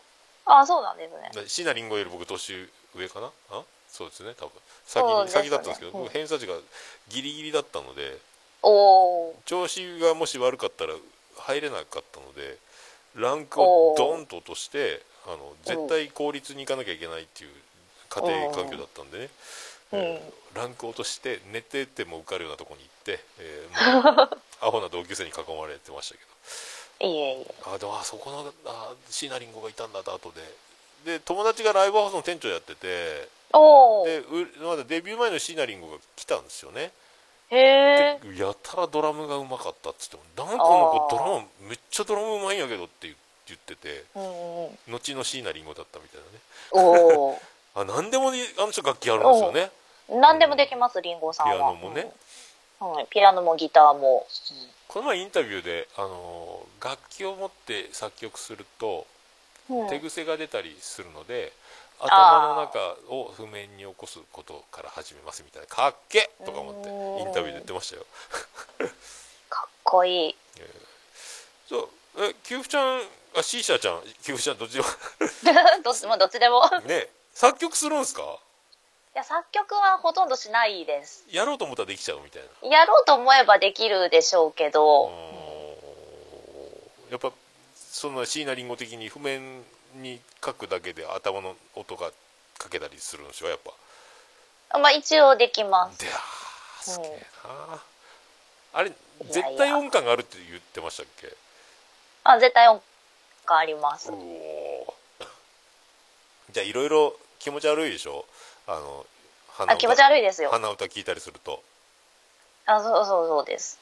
[0.46, 1.44] ああ、そうなんですね。
[1.44, 3.32] で椎名林檎より僕年上かな？
[3.52, 3.64] あ？
[3.90, 4.52] そうですね多分。
[4.86, 5.28] 先ね。
[5.28, 6.56] 先だったんですけど、うん僕偏差値が
[7.10, 8.18] ギリギリだったので。
[8.62, 10.94] 調子がもし悪かったら
[11.38, 12.60] 入れなかったので
[13.16, 14.18] ランクをドー。
[14.18, 17.56] ンと落としてあの絶対公立に行かなきゃいけないっていう
[18.10, 19.30] 家庭環境だったんでね、
[19.94, 20.00] うん。
[20.00, 24.30] えーランクを落として寝てても受かるようなとこに行って、えー もう
[24.62, 26.22] アホな同級生に囲まれてましたけ
[27.06, 27.56] どいえいえ。
[27.66, 30.42] あでもあそこのあ椎名林檎がいたんだと後で
[31.14, 33.28] で友達がライブハウスの店長やってて。
[34.06, 36.92] でうまだデビュー前の椎名林檎が来たんですよね
[37.50, 38.20] へえ。
[38.24, 43.16] でやたらドラムがうまかったっつってもなんかこの子ドラムめっちゃドラムうまいんやけどって言
[43.48, 44.78] 言っててうんうん。
[44.88, 47.42] 後の椎名林檎だったみたいなね。
[47.76, 49.70] あ何でもねあの人楽器あるんですよね
[50.12, 51.54] 何でもできます、リンゴさんは。
[51.54, 52.12] ピアノもね。
[52.82, 52.92] うん。
[52.92, 54.28] はい、ピアノもギターも。
[54.88, 59.06] この前インタビューで、あのー楽器を持って作曲すると
[59.70, 59.90] うん。
[59.90, 61.54] 手癖が出たりするので、
[62.00, 62.80] 頭の中
[63.14, 65.68] を譜面に起こすことから始めますみたいな。
[65.68, 67.20] かっけとか思ってうん。
[67.20, 68.06] インタビューで言ってましたよ。
[69.50, 70.36] かっこいい。
[71.70, 71.90] そう。
[72.18, 73.02] えキューフちゃん
[73.38, 74.02] あシーシャちゃん。
[74.24, 74.86] キューフちゃんどっちでも。
[75.84, 76.68] どっちもどっちでも。
[76.86, 78.40] ね作曲するんすか？
[79.14, 81.26] いや、作曲はほとんどしないです。
[81.30, 82.70] やろうと思ったらできちゃうみたいな。
[82.70, 85.12] やろうと思えばできるでしょうけうど、
[87.10, 87.34] やっぱ
[87.76, 89.64] そんな椎名林檎的に譜面
[89.96, 92.10] に書くだけで頭の音が
[92.64, 93.60] 書けたりするんでしょやっ
[94.70, 94.80] ぱ。
[94.80, 96.00] まあ一応できます。
[96.00, 97.10] であーすげえ
[97.44, 97.82] な、
[98.74, 98.96] あれや
[99.30, 101.36] 絶対音感があるって言ってましたっけ？
[102.24, 102.82] あ、絶対音
[103.46, 104.10] 感あります。
[106.54, 108.26] じゃあいろいろ気持ち悪いでしょ？
[108.72, 109.06] あの
[109.52, 110.50] 鼻あ、気持ち悪いですよ。
[110.50, 111.62] 鼻歌聞いたりすると。
[112.66, 113.78] あ、そうそうそうです。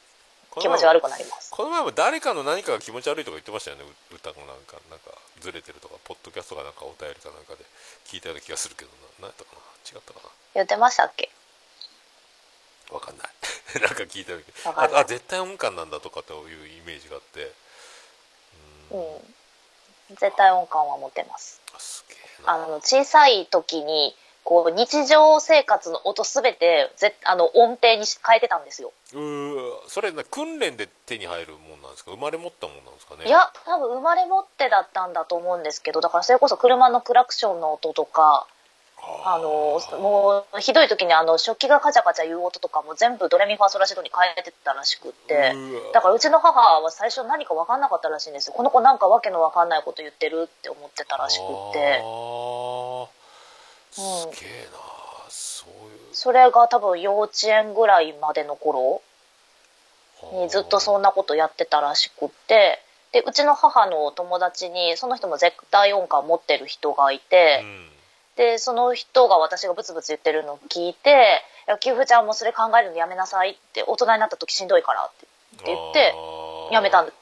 [0.58, 1.52] 気持ち悪くなります。
[1.52, 4.78] この前も誰かの何かが気持ち悪いとか言ってましたよねう歌のなんか。
[4.90, 7.64] なんかずれてるとかポッドキャストかなんかお便りかなんかで
[8.04, 8.90] 聞いたような気がするけど
[9.22, 9.30] な。
[9.30, 9.62] 何やったかな？
[9.86, 10.20] 違ったか
[10.54, 11.30] 言ってましたっけ？
[12.90, 13.28] なわかんない。
[13.80, 15.00] なんか聞いたようなわかんない。
[15.00, 17.52] ああ絶対音感なんだとかというイメージがあって。
[18.90, 19.34] うん。
[20.16, 21.62] 絶対音感は持ってます。
[22.44, 24.16] あの、小さい時に、
[24.50, 28.90] こう、日常生活の音すべて、ぜあの、音程にし変えてたんですよ。
[29.14, 32.10] うーそれな訓練で手に入るもんなんですか？
[32.10, 33.26] 生まれ持ったもんなんですかね？
[33.26, 38.48] いや、多分生まれ持ってだったんだと思うんですけど、だからそれこそ車のクラクションの音とか、
[39.24, 45.54] あの、もう、ひどい時にあの、食器がカチャカチャ言う音とかも全部ドレミファソラシドに変えてたらしくって、
[45.94, 48.52] だからうちの母は最初何か分かんなかったらしいんですよ。
[48.52, 52.02] この子なんかわけのわかんないこと言ってるって思ってたらしくって。
[53.92, 54.78] すげえな、
[55.28, 56.14] そういう。
[56.14, 59.02] それが多分幼稚園ぐらいまでの頃
[60.32, 62.82] にずっとそんなことやってたらしくって
[63.12, 67.86] でうちの母の友達にその人も絶対音感持ってる人がいて、うん。
[68.36, 75.26] でその人が私がブツブツ言ってるのを聞いて「いや給付ちゃんもそれ考えるのやめなさい」って大人になった時しんどいからって
[75.66, 76.14] 言って
[76.70, 77.12] やめたん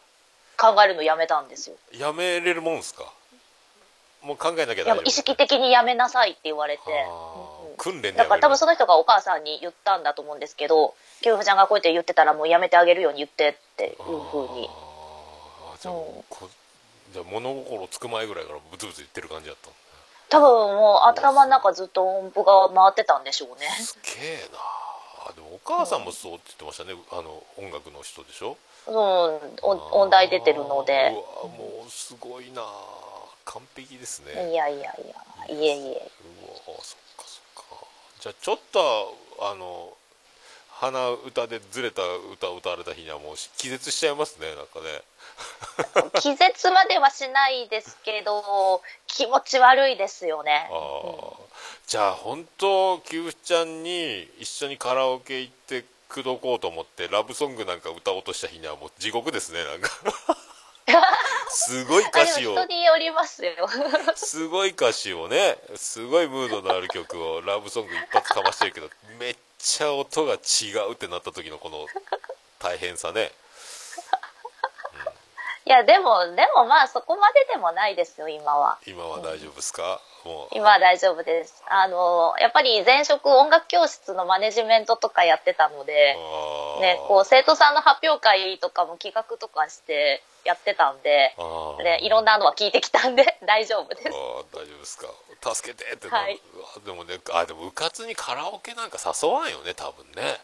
[0.56, 1.76] 考えるのやめたんですよ。
[1.92, 3.12] やめれるもんですか？
[4.22, 6.82] もう考えなきゃ意識的にやめなさいって言われて。
[6.86, 7.58] うんうん。
[7.78, 14.68] 訓練でだから多分そのの人がお母さんに言ったんだと思うんですけど給付ちゃんがこうやって言ってたらもうやめてあげるように言ってっていうふうに
[15.80, 15.94] じゃあ
[17.12, 19.70] じゃあ物心つく前ぐらいからブツブツ言ってる感じだった
[20.28, 23.66] 多分もう頭の中ずっと音符が回ってたんでしょうね。
[23.80, 24.58] すげえな。
[25.30, 26.92] あでもお母さんもそうって言ってましたね。
[27.12, 28.58] あの音楽の人でしょ。
[28.86, 28.94] うん
[29.62, 31.14] お音大出てるので。
[31.14, 32.62] うわもうすごいな
[33.48, 34.92] 完璧ですいねやいやいや。
[35.54, 36.10] いえいえ。
[36.66, 37.86] うわそっかそっか。
[38.20, 39.96] じゃあちょっとあの
[40.68, 45.02] 鼻歌でずれた歌を歌われた日にはもう気絶しちゃいますねなんかね。
[46.20, 50.68] 気絶まではしないですけど気持ち悪いですよね。
[50.70, 51.48] ああ
[51.86, 59.90] じゃあ本当キューフちゃんに一緒にカラオケ行って口説こうと思ってラブソングなんか歌おうとした日にはもう地獄ですねなんか
[61.50, 62.52] すごいあ歌詞を。
[62.52, 63.68] 人によりますよ。
[64.16, 68.88] すごい歌詞をねすごいムードのある曲をラブソング一発かましてるけど
[69.18, 71.86] めっちゃ音が違うってなった時のこの
[72.58, 73.32] 大変さね。
[75.68, 78.78] いやでもでもまあそこまででもないですよ今は。
[78.86, 80.48] 今は大丈夫ですか、もう。
[80.52, 81.62] 今は大丈夫です。
[81.68, 91.82] あのやっぱり前職音楽教室のマネジメントとかやってたのであーねこう生徒さんの発表会とかも企画とかしてやってたんであー。
[91.82, 94.08] でいろんなのは聞いてきたんで 大丈夫です。
[94.08, 94.14] あー
[94.52, 95.08] 大丈夫ですか。
[95.54, 96.40] 助けてってなる、はい。
[96.84, 100.40] でもねあでもうかつにカラオケなんか誘わんよね多分ね。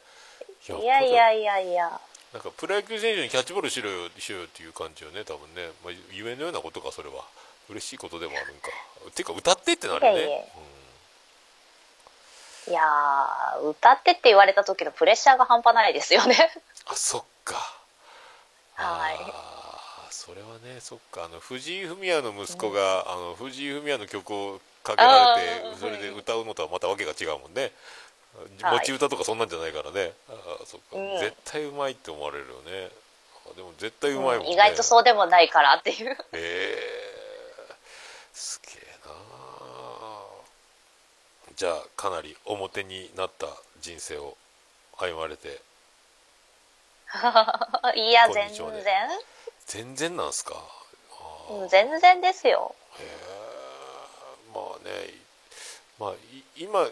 [0.67, 2.01] いやいやいやいや。
[2.33, 7.25] なんかプロ野球選手にキャッチボールしろよしよっていう感じよね多分ね、まあ、ゆえのようなことかそれは。
[7.69, 8.69] 嬉しいことでもあるんか。
[9.15, 10.19] ていうか歌ってってなるよね。
[10.19, 10.45] いやいや
[12.69, 16.37] いやー歌ってって言われた時のプレッシャーが半端ないですよね。
[16.87, 17.57] うん、あそっか。
[18.75, 19.17] はい。
[20.11, 21.25] それはねそっか。
[21.25, 25.43] あの藤井フミヤの息子が、あの藤井フミヤの曲をかけられ
[25.73, 27.73] てそれで歌うのとはまたわけが違うもんね。
[28.63, 28.79] はい。
[28.79, 31.21] 持ち歌とかそんなんじゃないからね、あーそっか、うん。
[31.21, 32.89] 絶対うまいって思われるよね。
[33.47, 36.13] あでも絶対うまいもんね、意外とそうでもないからっていう。
[36.13, 36.79] へえ
[38.33, 38.84] すげえな
[41.57, 43.47] じゃあかなり表になった
[43.81, 44.37] 人生を
[44.99, 45.61] 歩まれて。
[47.95, 48.65] いや全然。
[49.67, 50.55] 全然なんすか？
[51.69, 52.75] 全然ですよ。
[52.99, 53.09] へえ
[54.55, 55.15] まあね
[55.99, 56.83] まあい今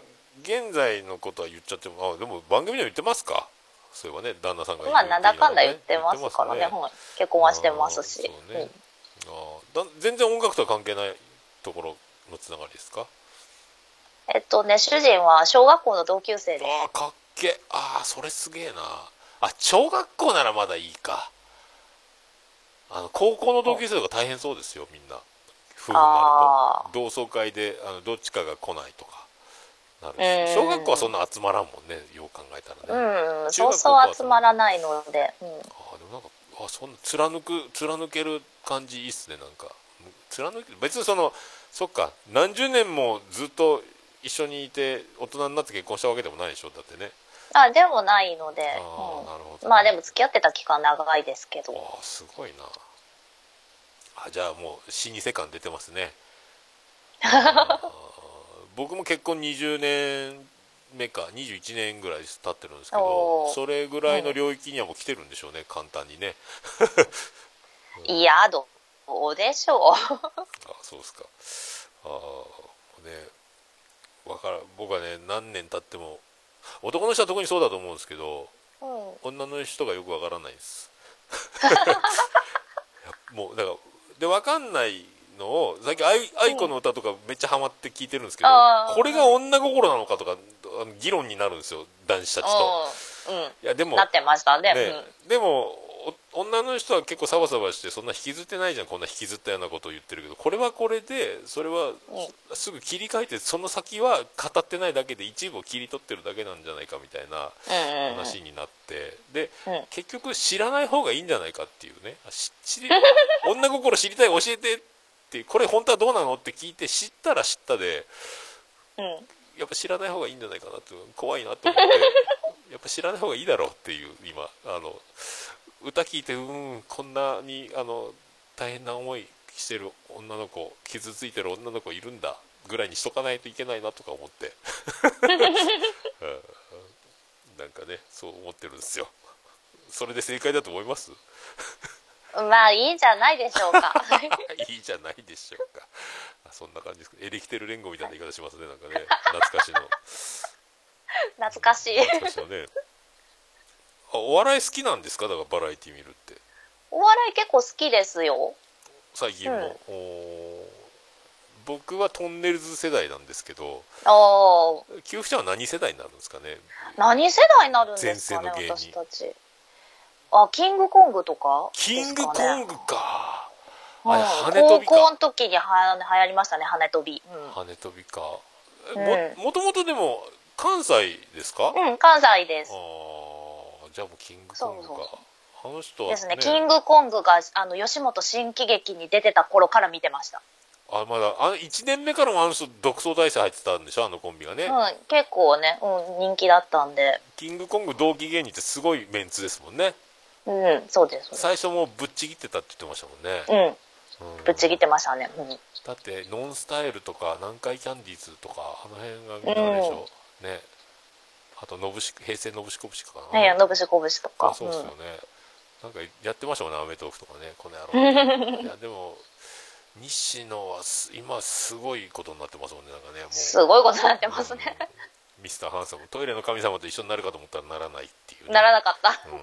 [0.41, 3.47] 現在のことは言っちゃってもあでも番組でも言ってますか？
[3.93, 6.59] そういえばね旦那さんがまあなんだかんだ言ってますからね。
[6.61, 8.27] 言ってはい結婚はしてますし。
[8.27, 8.69] あーそうね。
[9.27, 11.15] あーだ全然音楽とは関係ない
[11.63, 11.97] ところ
[12.31, 13.01] のつながりですか？
[13.01, 13.07] うん
[14.33, 16.65] えっとね主人は小学校の同級生で。
[16.65, 18.73] ああかっけああそれすげえな。
[19.41, 21.29] あ小学校ならまだいいか。
[22.89, 25.15] あの高校の同級生とか大変そうですよみんな。
[25.75, 26.99] 夫婦になあると。
[26.99, 29.23] 同窓会であのどっちかが来ないとか。
[30.01, 30.47] なるうん。
[30.47, 33.05] し小学校はそんな集まらんもんねよう考えたらね、
[33.41, 33.51] あうん。
[33.51, 39.73] そうそう集まらないので、うん、あでもなんかあそんな貫く貫ける感じいいっすねなんか。
[40.29, 41.33] 貫け別にその
[41.71, 42.11] そっか。
[42.31, 43.81] 何十年もずっと
[44.23, 46.69] 一緒にいて大人になって結婚したわけでもないでしょ？
[46.69, 47.11] だってね。
[47.53, 49.59] あでもないので、ああなるほどね。
[49.61, 51.73] うん、まあでも付き合ってた期間長いですけど。
[51.77, 52.65] ああすごいな。
[54.25, 56.13] あじゃあもう老舗感出てますね。
[58.75, 60.47] 僕も結婚20年
[60.95, 66.35] 目か21年ぐらい経ってるんですけどそれぐらいの領域にはもう来てるんでしょうね簡単にね。
[68.05, 68.67] いやど
[69.29, 69.93] うでしょう。
[69.93, 69.95] あ
[70.81, 71.23] そうですか。
[72.05, 73.27] ああね
[74.25, 74.59] わからん。
[74.77, 76.19] 僕はね何年経っても
[76.81, 78.47] 男の人は特にそうだと思うんですけど
[78.81, 79.35] うん。
[79.35, 80.89] 女の人がよくわからないんです。
[83.33, 83.75] もうだから
[84.19, 85.05] でわかんない
[85.37, 88.95] のを最近愛愛子の歌とかめっちゃハマって聞いてるんですけど、あー。
[88.95, 90.37] これが女心なのかとか
[90.99, 92.87] 議論になるんですよ男子たちと、
[93.29, 94.73] うん、いやでもうん、なってましたね。
[94.73, 94.93] ね
[95.27, 95.82] でもお
[96.33, 100.35] 女の人は結構サバサバしてそんな引きずってないじゃんこんな引きずったようなことを言ってるけど。
[100.35, 101.93] これはこれでそれは
[102.53, 107.51] すぐ切り替えてその先は語ってないだけで一部を切り取ってるだけなんじゃないかみたいな
[108.15, 109.17] 話になって。
[109.31, 112.15] でうん結局知らない方がいいんじゃないかっていうね。
[112.29, 112.89] し知り
[113.45, 114.79] 女心知りたい教えてっ
[115.29, 118.05] てこれ本当はどうなのって聞いて知ったら知ったで
[118.97, 119.05] うん。
[119.57, 121.81] やっぱ知らない方がいいんじゃないかなって怖いなと思って。
[122.73, 124.99] やっぱ知らない方がいいだろうっていう今あの
[125.83, 126.39] 歌聞いてう
[126.77, 128.13] んこんなにあの
[128.55, 132.35] 大変な思いしてる女の子傷ついてる女の子いるんだ
[132.67, 134.53] ぐらいにしとかないといけないなとか思って、
[136.21, 136.41] うん。
[137.57, 139.09] なんかねそう思ってるんですよ。
[139.89, 141.11] それで正解だと思います？
[142.33, 143.93] まあいいんじゃないでしょうか。
[144.69, 145.85] いいじゃないでしょうか。
[146.45, 149.05] あそんな感じですエレキテル連合みたいな言い方しますねなんかね。
[149.25, 149.81] 懐かしの。
[151.35, 151.99] 懐かしい。
[151.99, 152.65] 懐かしのね
[154.13, 155.27] あお笑い好きなんですか？
[155.27, 156.35] だからバラエティ見るって。
[156.91, 158.53] お笑い結構好きですよ。
[159.13, 160.73] 最近も、おー。
[161.65, 166.57] 僕はトンネルズ世代なんですけどああ給付ちゃんは何世代になるんですかね？
[166.97, 168.73] 何世代になるんですかねの芸人。
[168.75, 169.31] 私たち。
[170.31, 173.49] あキングコングとかキングコングか。
[174.03, 174.11] うん。
[174.11, 174.93] あれ羽飛びか。
[174.93, 177.21] 高校の時には流行りましたね羽飛び。
[177.55, 178.19] 羽飛びか。
[178.19, 178.41] も
[179.37, 180.21] もともとでも
[180.57, 182.73] 関西ですか、あうん、うん、関西です。
[182.73, 182.75] あ
[183.93, 184.93] じゃあもうキングコングか。
[185.63, 186.35] あの人はですね。
[186.39, 190.41] キングコングがあの吉本新喜劇に出てた頃から見てました、
[190.91, 194.05] あまだあの1年目からもあの人独走大生入ってたんでしょ？
[194.05, 194.71] あのコンビがね、うん、
[195.07, 197.21] 結構ね、うん、人気だったんで。
[197.37, 199.93] キングコング同期芸人ってすごいメンツですもんね。
[200.45, 201.29] うんそうです。
[201.33, 204.37] 最初もうぶっちぎってたって言ってましたもんね、うん。
[204.37, 204.43] うん。
[204.43, 205.55] ぶっちぎってましたね、うん、だ
[205.93, 210.07] ってノンスタイルとか南海キャンディーズとかあの辺がみんなあれでしょ、
[210.41, 210.59] ね
[211.61, 213.39] あとのぶし平成のぶしこぶしかな。
[213.39, 214.49] ねえのぶしこぶしとか。
[214.49, 214.89] あそうですよね、
[215.83, 218.61] なんかやってましたもんね『アメトーーク』とかねこの野郎。
[218.61, 219.17] いやでも
[219.97, 223.33] 西野はす今すごいことになってますもんねなんかねもう。
[223.33, 224.77] すごいことになってますね、
[225.39, 225.43] うん。
[225.43, 226.07] ミスターハンサム。
[226.07, 229.09] トイレの神様と一緒になるかと思ったらならないっていう、ね、ならなかった。
[229.29, 229.39] うん。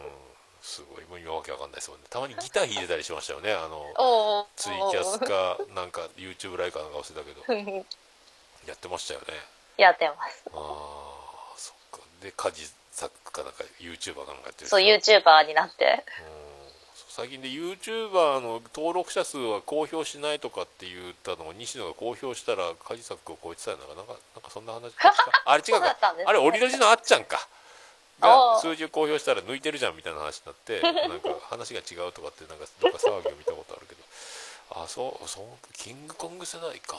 [0.63, 2.07] すごいもう今わけわかんないですもんね。
[2.11, 7.45] たまにギター弾いてたりしましたよねあのツイキャスかなんか YouTube ライカーなんか忘れたけど。
[7.49, 7.87] うん。
[8.67, 9.27] やってましたよね。
[9.77, 10.45] やってます。
[10.53, 11.20] ああ
[12.21, 16.05] で家事作かなんか YouTuber かなんかやってるそうよ YouTuber になって。
[16.21, 16.51] うん。
[17.09, 24.93] 最近で YouTuber の登録者数は公表しないとかって言ったのを西野が公表したらカジサックを超えてたよななんかなんかそんな話
[25.45, 26.13] あれ違うか。
[26.15, 26.25] ね。
[26.27, 27.49] あれオリラジのあっちゃんか。
[28.21, 34.03] が数字を公表したら抜いてるじゃんみたいな話になってなんか話が違うとかってなんかどっか騒ぎを見たことあるけど。
[34.73, 36.97] あそうそうキングコング世代か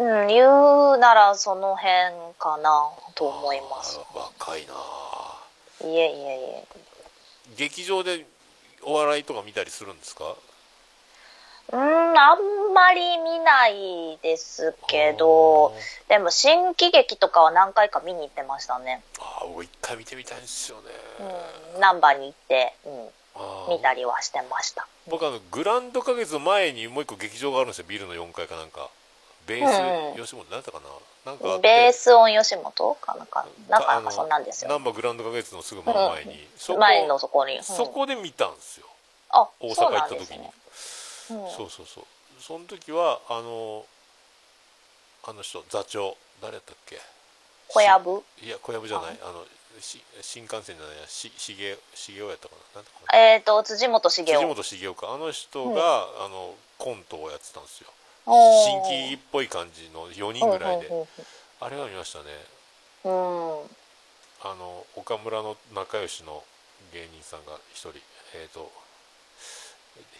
[0.00, 4.00] うん言うならその辺かなと思います。
[4.14, 4.72] 若いな
[5.86, 6.64] いえいえいえ。
[7.56, 8.24] 劇場で
[8.82, 10.36] お笑いとか見たりするんですか？
[11.72, 11.80] うん
[12.18, 15.72] あんまり見ないですけど
[16.08, 19.02] でも新喜劇とかは何回か見に行ってましたね。
[19.18, 20.84] あー僕一回見てみたいんですよね、
[21.74, 22.88] うん難波に行って、う
[23.70, 24.86] ん、見たりはしてました。
[25.08, 27.84] 僕あのグランド花月の前にもう一個劇場があるんですよ。
[27.86, 28.88] ビルの4階かなんか
[29.50, 30.12] ベース、うん。
[30.14, 30.78] うん吉本なんだったか
[31.26, 31.32] な？
[31.32, 32.94] なんかベース音吉本？
[33.00, 33.44] かなんか。
[33.68, 34.70] なんかあのなんかそんなんですよ。
[34.70, 37.62] 難波グランド花月のすぐ真ん前に、そこ前のそこに、うん。
[37.64, 38.86] そこで見たんですよ。
[39.30, 40.38] あ大阪行った時に。
[40.38, 40.52] ね、
[41.30, 41.36] うん。
[41.50, 42.04] そうそうそう。
[42.40, 43.84] その時はあの
[45.26, 46.16] あの人座長。
[46.40, 46.98] 誰やったっけ？
[47.68, 48.22] 小籔？
[48.42, 49.18] いや小籔じゃない。
[49.22, 49.44] あの
[49.80, 51.06] し新幹線じゃないや。
[51.06, 52.80] ししげしげおやったかな？
[52.80, 55.12] なんだかなえっ、と辻元茂辻雄本茂雄か。
[55.12, 57.88] あの人が、あのコントをやってたんですよ
[58.26, 60.86] 新喜劇っぽい感じの4人ぐらいで。
[60.86, 61.06] うん
[61.62, 62.24] あれは見ましたね。
[63.04, 66.42] あの岡村の仲良しの
[66.92, 67.92] 芸人さんが一人
[68.34, 68.72] えっ、と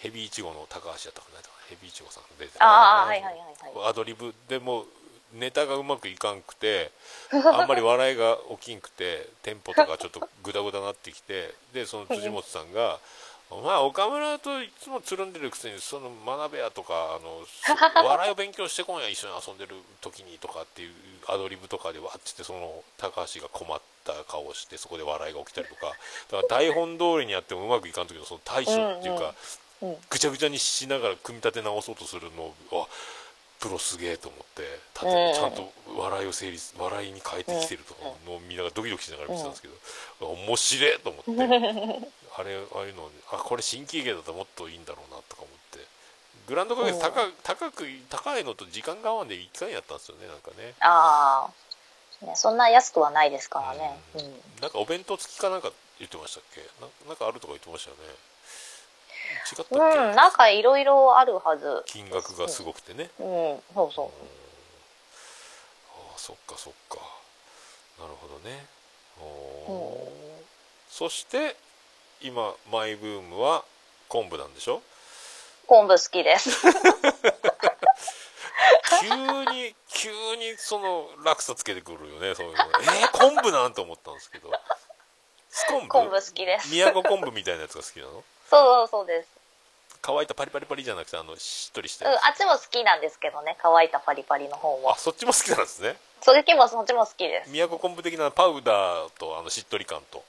[0.00, 1.40] ヘビイチゴの高橋やったかな
[1.70, 2.64] ヘビイチゴさん出てた。
[2.64, 3.90] ああはいはいはいはい。
[3.90, 4.84] アドリブでも
[5.32, 6.90] ネタがうまくいかんくて
[7.32, 12.98] あんまり笑いが起きんくてテンポとかちょっとグダグダなってきてでその辻本さんが
[13.50, 17.74] 「お前岡村といつもつるんでるくせにその学べや」とかあのそ
[18.06, 20.94] 笑いを勉強してこんや一緒に遊んでる時にとかっていう
[21.26, 25.86] アドリブとかでわっつってその高橋が困った顔をしてそこで笑いが起きたりとか。
[25.86, 25.96] だか
[26.36, 29.34] ら台本通りにやってもうまくいかん時のその対処っていうか、
[29.82, 30.04] うんうん。
[30.08, 32.86] ぐちゃぐちゃにしながら組み立て直そうとするのをあ
[33.60, 34.62] プロすげえと思って
[34.94, 45.86] ちゃんと笑いを成立笑いに変えてきてるとかのを見ながらドキドキしながら見てたんですけど、面白いと思って あれああいうのあこれ新喜劇だともっといいんだろうなとか思って
[46.46, 50.74] グランド花月高,、高く高いのと時間が合わんで1回やったんですよねなんかね。
[50.80, 51.50] あ
[52.22, 54.42] あ、ね、そんな安くはないですからね、うん。
[54.62, 56.60] なんかお弁当付きかなんか言ってましたっけ？
[56.80, 58.02] ななんかあるとか言ってましたよね
[59.58, 61.82] 違ったうん、なんかいろいろあるはず。
[61.86, 64.06] 金額がすごくてね、うんそうそう。
[64.06, 64.10] あ
[66.14, 66.96] あそっかそっか。
[67.98, 68.66] なるほどね。
[69.20, 70.08] おー。
[70.90, 71.56] そして
[72.20, 73.64] 今マイブームは
[74.08, 74.82] 昆布なんでしょ？
[75.66, 76.50] 昆布好きです。
[79.00, 79.08] 急
[79.52, 84.50] に急にその落差つけてくるよねそういうのえー、昆布なんと思ったんですけど。
[85.52, 86.68] ス昆布昆布好きです。
[86.70, 88.22] 宮古昆布みたいなやつが好きなの？
[88.50, 89.28] そうそうです。
[90.02, 92.04] 乾いたパリパリパリじゃなくてあのしっとりして。
[92.04, 94.90] うん、あっちも好きなんですけどね乾いたパリパリの方も。
[94.90, 95.94] あそっちも好きなんですね。
[96.20, 97.50] それもそっちも好きです。
[97.50, 100.24] 宮古昆布的なパウダーとあのしっとり感と、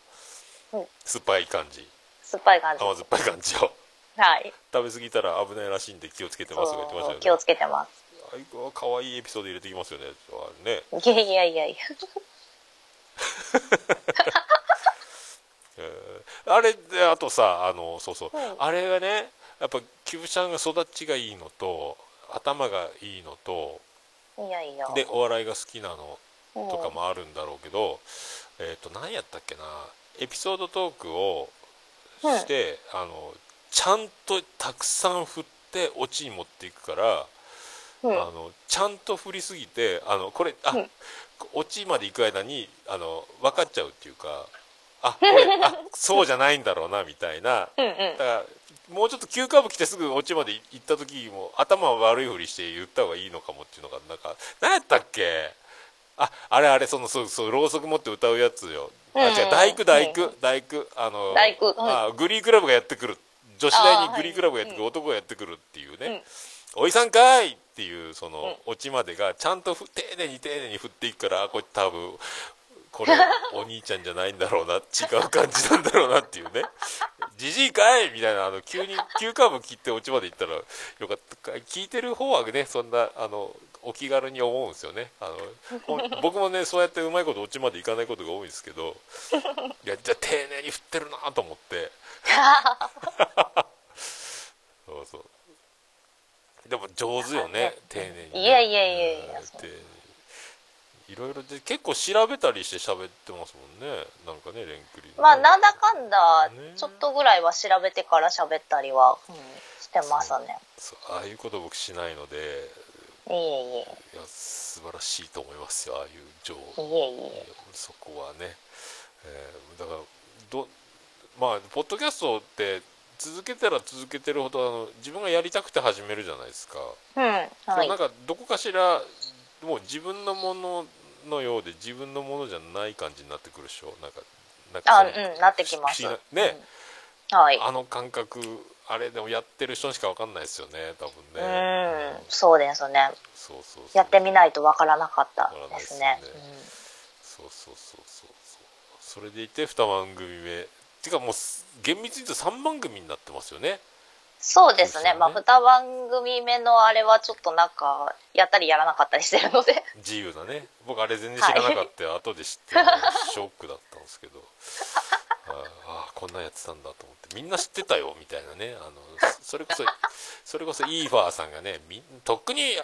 [0.73, 0.85] うん。
[1.03, 1.87] 酸っぱい感じ。
[2.21, 2.83] 酸っぱい感じ。
[2.83, 3.73] 甘酸っぱい感じを。
[4.17, 4.53] はい。
[4.71, 7.21] 食べ過ぎたら危ないらしいんで気をつけてますとか言ってましたよね。
[7.21, 7.89] 気をつけてます。
[8.75, 10.05] 可愛いエピソード入れてきますよね。
[10.63, 11.75] ね、いやいやいやいや
[15.77, 16.11] えー
[16.45, 18.37] あれであとさあのそうそう、う。
[18.37, 21.97] んあれがねやっぱキューちゃんが育ちがいいのと
[22.31, 23.81] 頭がいいのと
[24.37, 24.87] いやいや。
[24.93, 26.19] でお笑いが好きなの
[26.55, 26.59] う。
[26.59, 28.01] んとかもあるんだろうけど、
[28.59, 29.61] えっ、と何やったっけな
[30.19, 31.49] エピソードトークを
[32.21, 33.33] して、あの
[33.71, 37.25] ちゃんとたくさん振ってオチに持っていくから、
[38.03, 40.89] うんあのちゃんと振りすぎてあのこれあ、うん
[41.53, 44.45] オチまで行く間にあの分かっちゃうっていうか
[45.03, 47.69] ああそうじゃないんだろうなみたいな。
[47.77, 47.95] うんうん。
[48.17, 48.43] だから
[48.93, 55.49] もうちょっと急カーブ来てすぐオチまで行った時も頭悪いふりして言った方がいいのかもっていうのがなんか何やったっけ？
[56.17, 63.17] ああれあれそのそうそうろうそく持って歌うやつよ、あうん違う大工大工大工あの大工はいあグリークラブがやってくる。
[63.57, 66.23] 女子大にグリークラブがやってくる、男がやってくるっていうね、
[66.75, 67.51] おいさんかい！
[67.51, 72.11] っていうそのオチまでがちゃんとふ丁寧に丁寧に振っていくからあこれ多分
[72.91, 73.13] これ
[73.53, 74.79] お兄ちゃんじゃないんだろうな違
[75.25, 76.63] う感じなんだろうなっていうね。
[77.37, 80.63] じじいかいみたいなあの急に急カーブ切ってオチまで行ったらよ
[81.07, 85.11] かったか聞いてる方はねそんなあのお気軽に思うんですよね。
[85.19, 85.29] あ
[85.87, 88.95] の 僕もねそうやってうまいことオチまでいかないことが多いんですけど
[89.85, 91.91] いやじゃあ丁寧に振ってるなと思って。
[94.85, 95.25] そうそう。
[96.69, 100.00] でも上手よね丁寧にね、いやいやいやいやうん丁寧に
[101.11, 104.05] いろいろで結構調べたりして喋ってますもんね。
[104.25, 105.15] なんかねレンクリね。
[105.17, 106.73] まあなんだかんだね。
[106.77, 109.35] ちょっとぐらいは調べてから喋ったりは、うん
[109.81, 110.57] してますね。
[111.09, 112.37] ああいうこと僕しないので。
[113.29, 113.37] いえい
[113.77, 114.15] え。
[114.15, 116.11] いや素晴らしいと思いますよああいう
[116.43, 117.45] 情いえいえ。
[117.73, 118.55] そこはね、
[119.25, 119.99] えーだから
[120.49, 120.67] ど
[121.39, 122.81] まあポッドキャストって
[123.17, 126.79] 続けたら続けてるほどあの自分がやりたくて始めるじゃないですか、
[127.15, 127.87] うんはい。
[127.87, 129.01] なんかどこかしら
[129.61, 130.85] もう自分のもの
[131.27, 133.93] のようで自分のものじゃない感じになってくるでしょ？
[134.01, 134.21] なんか
[134.73, 136.03] なんかあうんなってきます。
[136.31, 136.57] ね、
[137.31, 137.37] うん。
[137.37, 137.59] はい。
[137.61, 138.39] あの感覚
[138.87, 143.11] あれでもやってる人にしか分かんないですよね多分うね、んそうですね。
[143.35, 146.05] そうそうやってみないとわからなかったですね。
[146.07, 148.29] わからないですそうそうそうそう
[148.99, 150.67] それでいて2番組目。
[151.01, 153.79] てかもうす厳密に言うと3番組になってますよね
[154.41, 155.13] そうですね。
[155.13, 155.19] ね。
[155.19, 159.83] まあ2番組目のあれはちょっとなんかやったりやらなかったりしてるので。
[159.97, 160.67] 自由だね。
[160.85, 162.75] 僕あれ全然知らなかった、後で知って
[163.31, 164.43] ショックだったんですけど。
[165.47, 167.35] ああこんなんやってたんだと思って。
[167.35, 168.75] みんな知ってたよみたいなね。
[168.79, 168.91] あの
[169.41, 169.85] それこそ
[170.43, 172.81] それこそイーファーさんがねみとっくに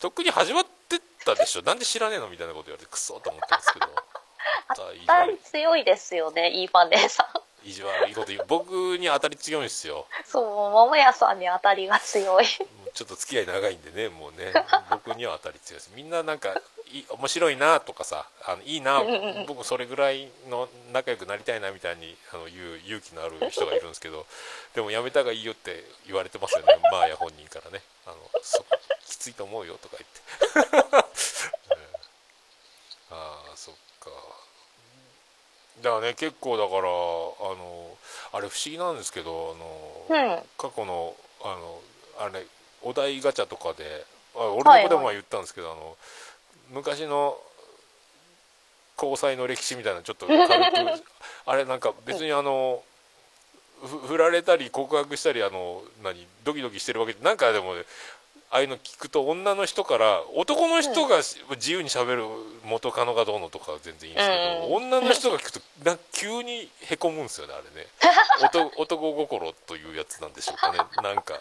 [0.00, 1.62] とっくに始まってたでしょ。
[1.62, 3.86] なんで知らねえのみたいなこと言われてクソと思ったんですけど。
[4.68, 8.44] また意地当た悪り強いですよねいいファン姉さん意地悪いこと言う。
[8.48, 10.06] 僕に当たり強いんですよ。
[10.24, 12.46] そう桃屋さんに当たりが強い。
[12.46, 14.52] ちょっと付き合い長いんでねもうね。
[14.90, 15.92] 僕には当たり強いです。
[15.94, 16.54] みんななんか
[16.92, 19.46] い面白いなとかさあのいいなうんうんうん。
[19.46, 24.26] 僕それぐらいの仲良くなりたいなみたいにあの言う勇気のある人がいるんですけど
[24.74, 26.78] でもやめた方がいいよって言われてますよね。
[26.90, 27.82] まあや本人からね。
[28.06, 28.64] あのそ
[29.06, 31.04] きついと思うよとか言って、う んあ
[33.52, 34.10] あそっか
[35.82, 37.96] だからね結構だからあの
[38.32, 39.54] あれ不思議なんですけど
[40.10, 41.80] あの、うん過去のあの
[42.20, 42.44] あれ
[42.82, 44.04] お題ガチャとかで
[44.36, 44.82] あ俺はい。
[44.84, 45.96] の子でもまあ言ったんですけど、あの
[46.70, 47.36] 昔の
[48.96, 50.48] 交際の歴史みたいなのちょっと軽く
[51.46, 52.82] あれなんか別にあの
[53.80, 57.84] ふ振られたり告白したりあの何ドキドキしてるわけなんかでもね
[58.50, 62.24] ああいうの聞くと女の人から男の人がし自由にしゃべる
[62.64, 67.86] 元カノがどうのとかは全然いいんですけど、うん女の人が聞くとな急にへこむんですよねあれね。
[68.42, 70.78] 男男心というやつなんでしょうかね。
[71.02, 71.40] なんか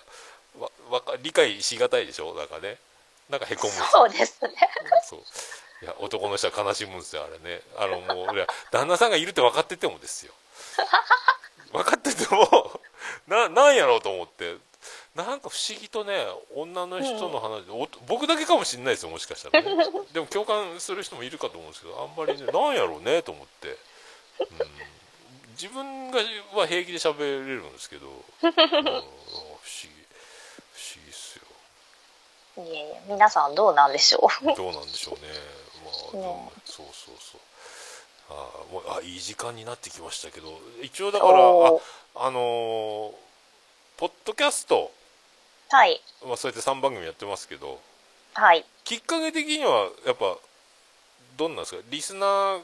[0.59, 2.33] わわか理解しがたいでしょ？
[2.33, 2.77] なんかね。
[3.29, 4.51] なんかへこむそうですね。
[5.03, 5.19] そう。
[5.81, 7.61] いや男の人は悲しむんですよあれね。
[7.77, 10.33] あのもういや旦那さんがいるって分かっててもですよ。
[11.71, 12.79] 分かってても
[13.27, 14.55] ななんやろうと思って
[15.17, 16.13] なんか不思議とね
[16.55, 19.83] 女の人の話、お僕だけかもしれないですよもしかしたらね。
[20.13, 23.69] でも共感する人もいるかと思うんですけどあんまりねなんやろうねと思って、
[24.39, 24.47] うん、
[25.53, 26.19] 自分が
[26.53, 29.89] は平気で喋れるんですけど、うん、不思議。
[30.71, 32.63] 不思議っすよ。
[32.63, 34.53] いえいえ皆さんどうなんでしょう。
[34.55, 35.33] どうなんでしょうね。
[35.83, 37.41] まあ、でもそうそうそう。
[38.29, 38.33] あ
[38.71, 43.27] もうあいい時間になってきましたけど一応だからああのー
[43.97, 44.91] ポッドキャスト、
[45.69, 46.01] はい。
[46.25, 47.79] まあ、そうやって3番組やってますけど
[48.33, 48.65] はい。
[48.83, 50.37] きっかけ的にはやっぱ
[51.37, 51.81] どんなんですか？
[51.89, 52.59] リスナー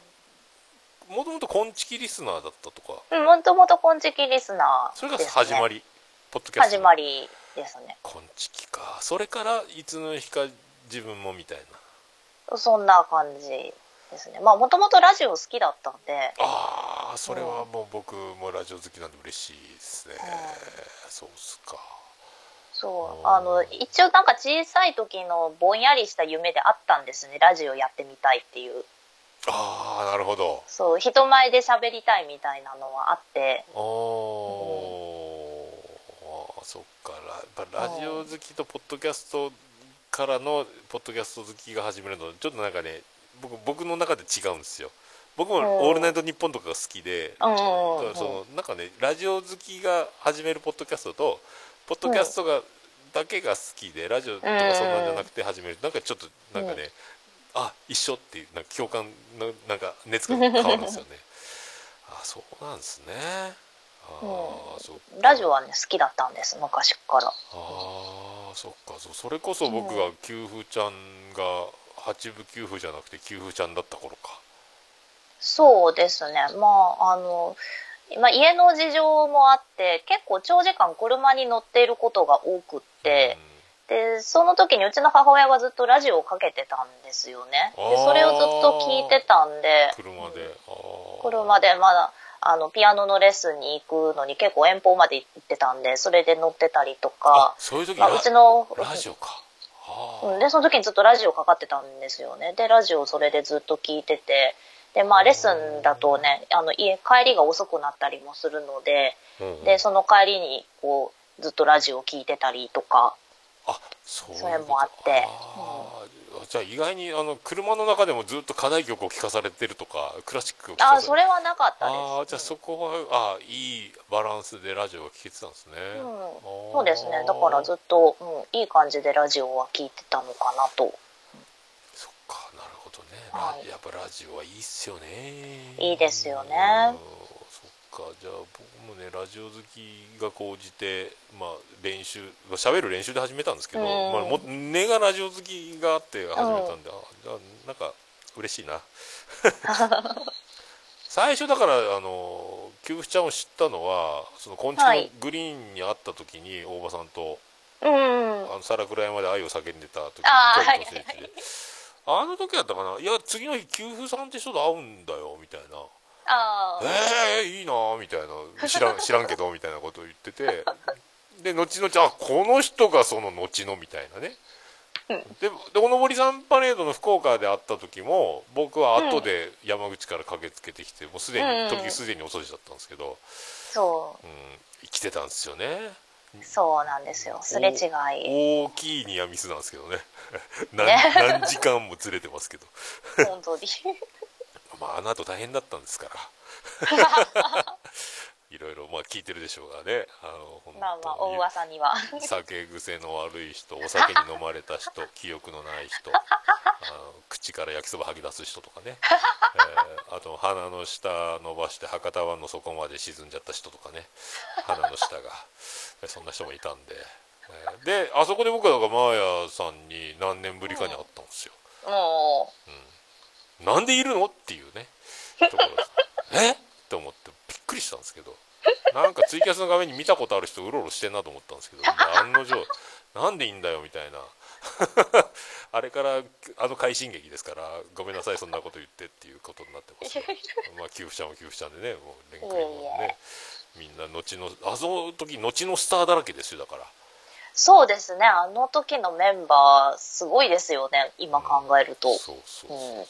[1.10, 3.02] もともとちきリスナーだったとか？
[3.12, 5.84] うんもともとちきリスナーそれが始まり、
[6.32, 7.98] ポッドキャスト始まりですね。
[8.36, 9.00] ちきか。
[9.02, 10.48] それからいつの日か
[10.86, 11.58] 自分もみたい
[12.50, 12.58] な。
[12.58, 13.74] そんな感じで
[14.18, 14.40] すね。
[14.42, 16.34] まあもともとラジオ好きだったんで。
[16.40, 20.18] ああそれはもう僕もラジオ好きなんで嬉しいですね、ん。
[21.10, 21.78] そうっすか
[22.84, 23.28] そう。
[23.28, 27.40] あの一応なんか小さい時のぼんやりした夢であったんですね。
[27.40, 28.84] ラジオやってみたいっていう。
[29.48, 30.64] ああなるほど。
[30.68, 31.00] そう。
[31.00, 33.64] 人前で喋りたいみたいなのはあって。
[33.74, 33.80] あー。
[33.80, 37.14] あーそっか。
[37.72, 39.52] ララジオ好きとポッドキャスト
[40.12, 43.02] からのポッドキャスト好きが始めるのちょっとなんかね
[43.42, 44.92] 僕僕の中で違うんですよ。
[45.36, 51.40] 僕もうん「オールナイトニッポン」とかが好きで、そのなんかねラジオ好きが始めるポッドキャストと
[51.88, 52.62] ポッドキャストが、
[53.14, 55.78] だけが好きでラジオとかそんなんじゃなくて始める。
[55.82, 56.28] なんかちょっと
[56.58, 56.90] なんかね、
[57.54, 59.06] あ一緒っていうなんか共感
[59.40, 61.10] のなんか熱が変わるんですよね。
[62.10, 63.14] あそうなんですね。
[64.06, 65.02] ああ、そっか。
[65.22, 67.28] ラジオはね好きだったんです昔から。
[67.28, 70.94] ああそっかそうそれこそ僕が給付ちゃん
[71.34, 71.68] が
[71.98, 74.40] 八部給付じゃなくて給付ちゃんだった頃か。
[75.40, 76.48] そうですね。
[76.58, 77.56] まああの
[78.20, 83.38] まあ、家の事情もあって結構長時間車に乗っていることが多くって、
[83.88, 87.74] でその時にうちの母親がずっとラジオをかけてたんですよね。
[87.76, 99.42] でそれをずっと聞いてたんでうん車で、ああ車でまだあのピアノのレッスンに行くのに結構遠方まで行ってたんでそれで乗ってたりとあか、そういう時まあ、うちのラジオか。
[100.40, 102.54] でその時にずっとラジオかかってたんですよね。
[102.56, 104.56] でラジオをそれでずっと聞いてて
[104.94, 109.64] でまあレッスンだとねあの家帰りが遅くなったりもするのでうんうん。
[109.64, 113.16] でその帰りにこうずっとラジオを聞いてたりとか
[113.66, 115.26] あそういうそれもあって。
[115.28, 121.96] あーじゃあ意外にあの車の中でもずっと課題曲を聴かされてるとかクラシックをあそれはなかったです。
[121.96, 126.74] あーじゃあそこはあいいバランスでラジオが聴けてたんですね、うん。
[126.74, 127.24] そうですね。
[127.26, 130.94] だからずっと、うん、いい感じでラジオは聞いてたのかなと
[133.34, 133.68] はい。
[133.68, 135.74] やっぱラジオはいいっすよね。
[135.80, 136.56] いいですよね。
[136.92, 136.98] うん
[137.50, 138.14] そっか。
[138.22, 141.50] じゃあ僕もねラジオ好きが高じてまあ
[141.82, 142.22] 練習
[142.52, 144.14] 喋る練習で始めたんですけど、うん。
[144.14, 146.36] まあ、も根がラジオ好きがあって始め
[146.68, 147.92] たんで、あじゃあなんか
[148.38, 148.80] 嬉しいな。
[151.10, 155.12] 最初だからあの給付ちゃんを知ったのはその「こんちきのはい。
[155.20, 157.38] グリーン」に会った時に大場さんと
[157.82, 161.30] うんあの皿倉山で愛を叫んでた時あー距離と聖地で
[162.06, 163.00] あの時だったかな？
[163.00, 165.78] いや次の日給付さんって人と会うんだよみたいな。
[166.26, 166.86] ああ
[167.42, 168.28] えー、いいなみたいな。
[168.68, 170.66] 知らん知らんけどみたいなことを言ってて。
[171.42, 174.36] で後々あこの人がその後のみたいなね。
[175.42, 181.70] ででおのぼりさんパレードの福岡で会った時も僕は後で山口から駆けつけてきてもうすでうん。
[181.70, 183.18] に時すでに遅しだったんですけど、
[183.72, 184.28] そう。
[184.86, 185.66] ん、来てたんですよね。
[185.66, 185.92] う
[186.42, 187.40] そうなんですよ。
[187.42, 188.66] すれ違い。
[188.66, 189.98] 大きいニアミスなんですけどね。
[190.74, 191.14] 何ね。
[191.16, 192.66] 何時間もずれてますけど。
[193.26, 193.68] 本当に。
[194.80, 196.10] まああの後大変だったんですか
[196.84, 197.78] ら
[198.54, 200.06] いろいろまあ聞いてるでしょうがね。
[200.22, 201.96] あの本まあまあお噂には。
[202.22, 208.98] 酒癖の悪い人お酒に飲まれた人 記憶のない人あの口から焼きそば吐き出す人とかね、
[209.56, 214.08] えーあと鼻の下伸ばして博多湾の底まで沈んじゃった人とかね。
[214.68, 215.32] 鼻の下が。
[216.04, 216.96] えそんな人もいたんで、
[217.50, 221.54] えーであそこで僕はだからマーヤさんに何年ぶりかに会ったんですよ、
[221.88, 222.54] も
[223.62, 224.26] なんでいるの？
[224.26, 224.88] っていうね。
[225.40, 225.70] ところ
[226.40, 226.52] え？
[226.52, 226.56] っ
[226.90, 228.36] て思ってびっくりしたんですけど
[228.94, 231.84] なんかツイキャスの画面に見たことある人うろうろしてんなと思ったんですけど
[232.20, 232.66] 案の定
[233.14, 234.20] なんでいいんだよみたいな。
[235.74, 236.22] あれから
[236.58, 240.24] あの快進撃ですからごめんなさいそんなこと言ってっていうことになってますよ。
[240.78, 243.18] まあ給付ちゃんは給付ちゃんでねもう連携もね
[243.76, 246.84] みんな後のあその時後のスターだらけですよだから。
[246.84, 246.86] う
[247.54, 248.26] そうですね。
[248.26, 251.12] あの時のメンバーすごいですよね。
[251.18, 253.06] 今考えると、そうそうそう、うん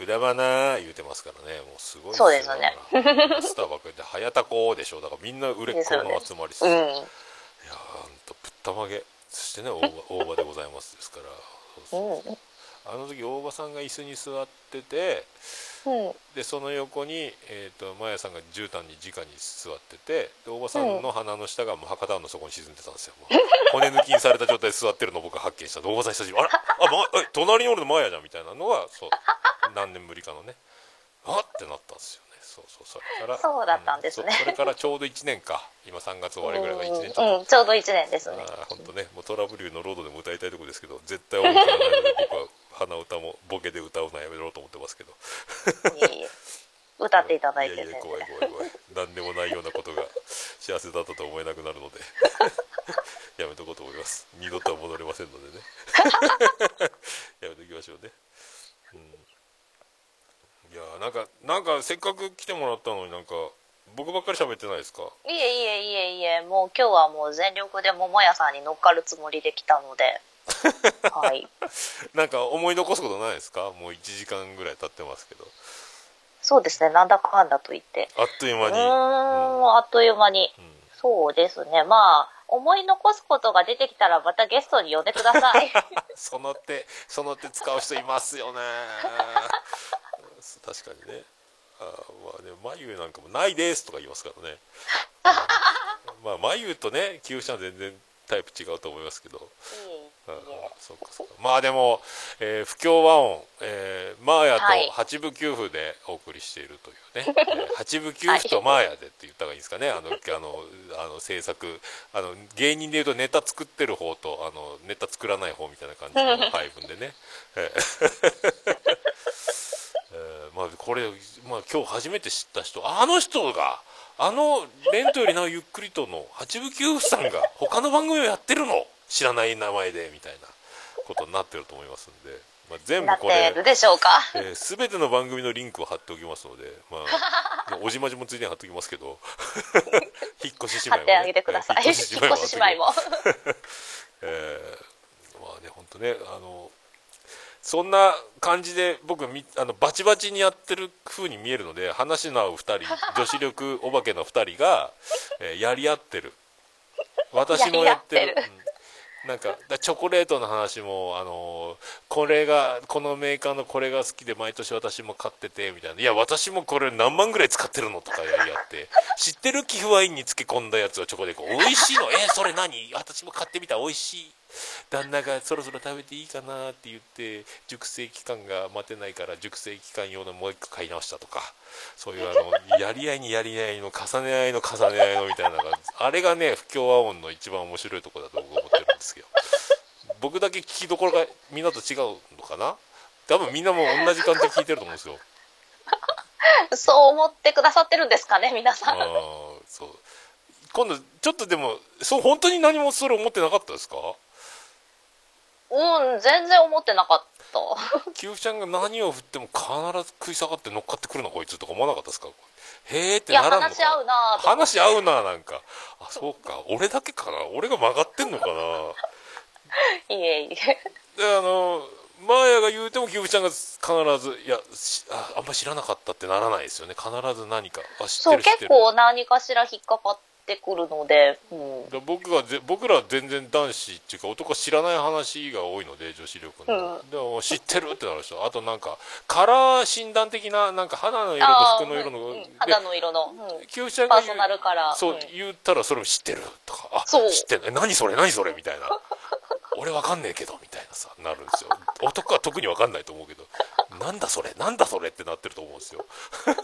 [0.00, 1.60] くだばなー言うてますからね。
[1.60, 2.74] もうすごいっそうですね。
[2.92, 5.02] だからスターばっかりで早田子でしょ。
[5.02, 6.64] だからみんな売れっ子の集まりっす。
[6.64, 6.70] うん。
[6.72, 9.04] いやーほんとぶったまげ。
[9.28, 11.24] そしてね大場 大場でございますですから。
[11.90, 12.32] そうそうう。
[12.32, 12.38] ん。
[12.86, 15.24] あの時大場さんが椅子に座っててうん
[16.34, 23.14] でその横に、えー、とマヤさんが絨毯に直に座っててでおばさんの鼻の下がもう博多湾の底に沈んでたんですよ。
[23.72, 26.44] 骨抜きにされた状態で座ってるのを僕が発見したおばさん久しぶり。
[26.44, 29.10] あれあ、ま、え隣におるのマヤじゃんみたいなのがそう
[29.74, 30.54] 何年ぶりかのね。
[31.24, 32.22] あってなったんですよ。
[32.24, 34.26] ねそうそうそれからそうだったんですね。
[34.28, 35.62] うそそれからちょうど1年か。
[35.86, 38.36] 今3月終わりぐらいが1年ちょうんうんちょうど1年ですね。
[38.42, 45.12] あ本当ねもうトラブルのロードでも歌いたいとこですけど絶対音楽がないので僕は鼻歌もボケで歌うのやめろうと思ってますけど。
[45.94, 46.28] いえいえ。
[46.98, 50.02] 歌っていただいて全然いやいや怖い怖い怖い何でもないようなことが
[50.58, 52.00] 幸せだったと思えなくなるので。
[53.40, 54.26] やめとこうと思います。
[54.38, 55.64] 二度とは戻れませんのでね。
[57.40, 58.10] やめときましょうね、うん、
[60.72, 63.34] いやなんかなんかせっかく来てもらったのになんか
[63.96, 65.02] 僕ばっかり喋ってないですか？
[65.28, 70.20] いえいえいえいえもう今日はもう全力で桃屋さんに乗っかるつもりで来たので。
[71.12, 71.46] はい。
[72.14, 73.70] なんか思い残すことないですか？
[73.72, 75.44] もう1時間ぐらい経ってますけど。
[76.42, 78.08] そうですねなんだかんだと言って。
[78.16, 78.78] あっという間に。
[78.78, 79.76] うーん。
[79.76, 80.52] あっという間に。
[80.58, 80.80] うん。
[81.00, 81.82] そうですね。
[81.84, 85.70] まあ思い残すことが出てきたらまたゲストに呼んでください。
[86.16, 88.60] その手その手使う人いますよね
[90.64, 91.22] 確かにね。
[91.80, 91.86] あー
[92.24, 94.58] まあね眉なんかも「ないです」とか言いますからね。
[96.24, 97.94] まあ眉とね旧車は全然
[98.26, 99.48] タイプ違うと思いますけど。
[100.28, 100.36] あー
[100.78, 101.34] そうかそうか。
[101.40, 102.00] まあでも、
[102.38, 104.86] えー不協和音、えーマーヤはい。
[104.86, 106.92] と八部九夫でお送りしているとい
[107.24, 109.90] うね、 えー八部九夫とマーヤでって言った方がいいですかね。
[109.90, 110.64] あのあの
[110.98, 111.80] あの制作
[112.12, 117.14] あの芸人でいうとネタ作ってる方とあのネタ作らない方みたいな感じの配分でね、
[117.56, 117.72] え
[121.00, 121.10] れ、
[121.48, 123.80] まあ、今日初めて知った人あの人が
[124.18, 128.86] あの「レントよりなおゆっくりと」の八部九夫さんが他の番組をやってるの？
[129.08, 130.48] 知らない名前でみたいな
[131.06, 132.38] ことになってると思いますんで、
[132.70, 134.08] まあ、全部これでしょうか？
[134.34, 136.98] えー、全ての番組のリンクを貼っておきますので、ま
[137.72, 139.18] あ、 おじまじもついでに貼っておきますけど
[140.44, 141.76] 引っ越し姉妹も、ね、貼ってあげてください。
[141.78, 142.94] えー引っ越し姉妹も。
[144.22, 146.70] えーまあね本当ねあの
[147.62, 154.90] そんな感じで僕みあのバチバチにやってる風に見えるので話の合う2人 女子力お化けの2人が、
[155.40, 156.32] えーやり合ってる。
[157.32, 158.36] 私もやってる。
[159.26, 161.76] なんかだチョコレートの話もあの
[162.08, 166.00] これがこのメーカーのこれが好きで毎年私も買っててみたいな。
[166.00, 168.88] いや私もこれ何万ぐらい使ってるのとかやり合って。
[169.18, 169.64] 知ってる？
[169.64, 172.10] 寄付ワインに漬け込んだやつをチョコでこう美味しいの。
[172.10, 172.90] えそれ何？
[172.94, 173.76] 私も買ってみた。
[173.76, 174.32] 美味しい
[174.90, 181.40] 旦那がそろそろ食べていいかなって言って熟成期間が待てないから熟成期間用のもう一個買い直したとか
[181.96, 189.26] そういうあの やり合いにやり合いの重ね合いの重ね合いのみたいなのがあれがね不協和音の一番面白いところだと僕は思ってるんですけど。
[190.20, 192.76] 僕だけ聞きどころがみんなと違うのかな？
[193.26, 195.18] 多分みんなも同じ感じで聞いてると思うんですよ。
[196.76, 199.98] そう思ってくださってるんですかね皆さあんーそう。
[200.72, 203.96] 今度ちょっとでもそう本当に何もそれ思ってなかったですか？
[205.70, 207.26] うん全然思ってなかった。
[208.14, 209.64] キューちゃんが何を振っても必
[210.04, 212.28] ず食い下がって乗っかってくるなこいつとか思わなかったですか？
[212.86, 215.60] へーってならんのか話し合うな話し合うななんか。
[216.00, 216.62] あそうか。
[216.68, 217.30] 俺だけか。
[217.30, 218.52] な俺が曲がってんのかな？
[220.14, 220.56] いえいえ。
[221.16, 221.82] であの
[222.26, 223.58] マーヤが言うてもキューちゃんが必
[224.18, 226.94] ずいやしああんま知らなかったってならないですよね。
[226.94, 228.68] 必ず何かあ知ってそうる知ってる。
[228.68, 238.44] 結構何かしら引っかかってくるので、うん、で僕がぜ僕らは全然男子っていうか男は知らない話が多いので女子力の、うでも知ってるってなる人。
[238.44, 242.44] あとなんかカラー診断的ななんか肌の色と服の色の、うん。
[242.58, 243.66] 肌の色の、うん。
[243.66, 244.94] キューちゃんが言うパーソナルカラー。
[244.94, 245.18] そう、うん。
[245.36, 247.30] 言ったらそれも知ってるとかあそう。
[247.30, 247.68] 知ってんの？
[247.68, 248.16] え何それ？
[248.16, 248.52] 何それ？
[248.54, 248.88] みたいな。
[249.78, 251.70] 俺わかんねえけどみたいなさなるんですよ。
[252.02, 253.44] 男は特にわかんないと思うけど。
[253.98, 254.52] なんだそれ？
[254.58, 256.04] なんだそれってなってると思うんですよ。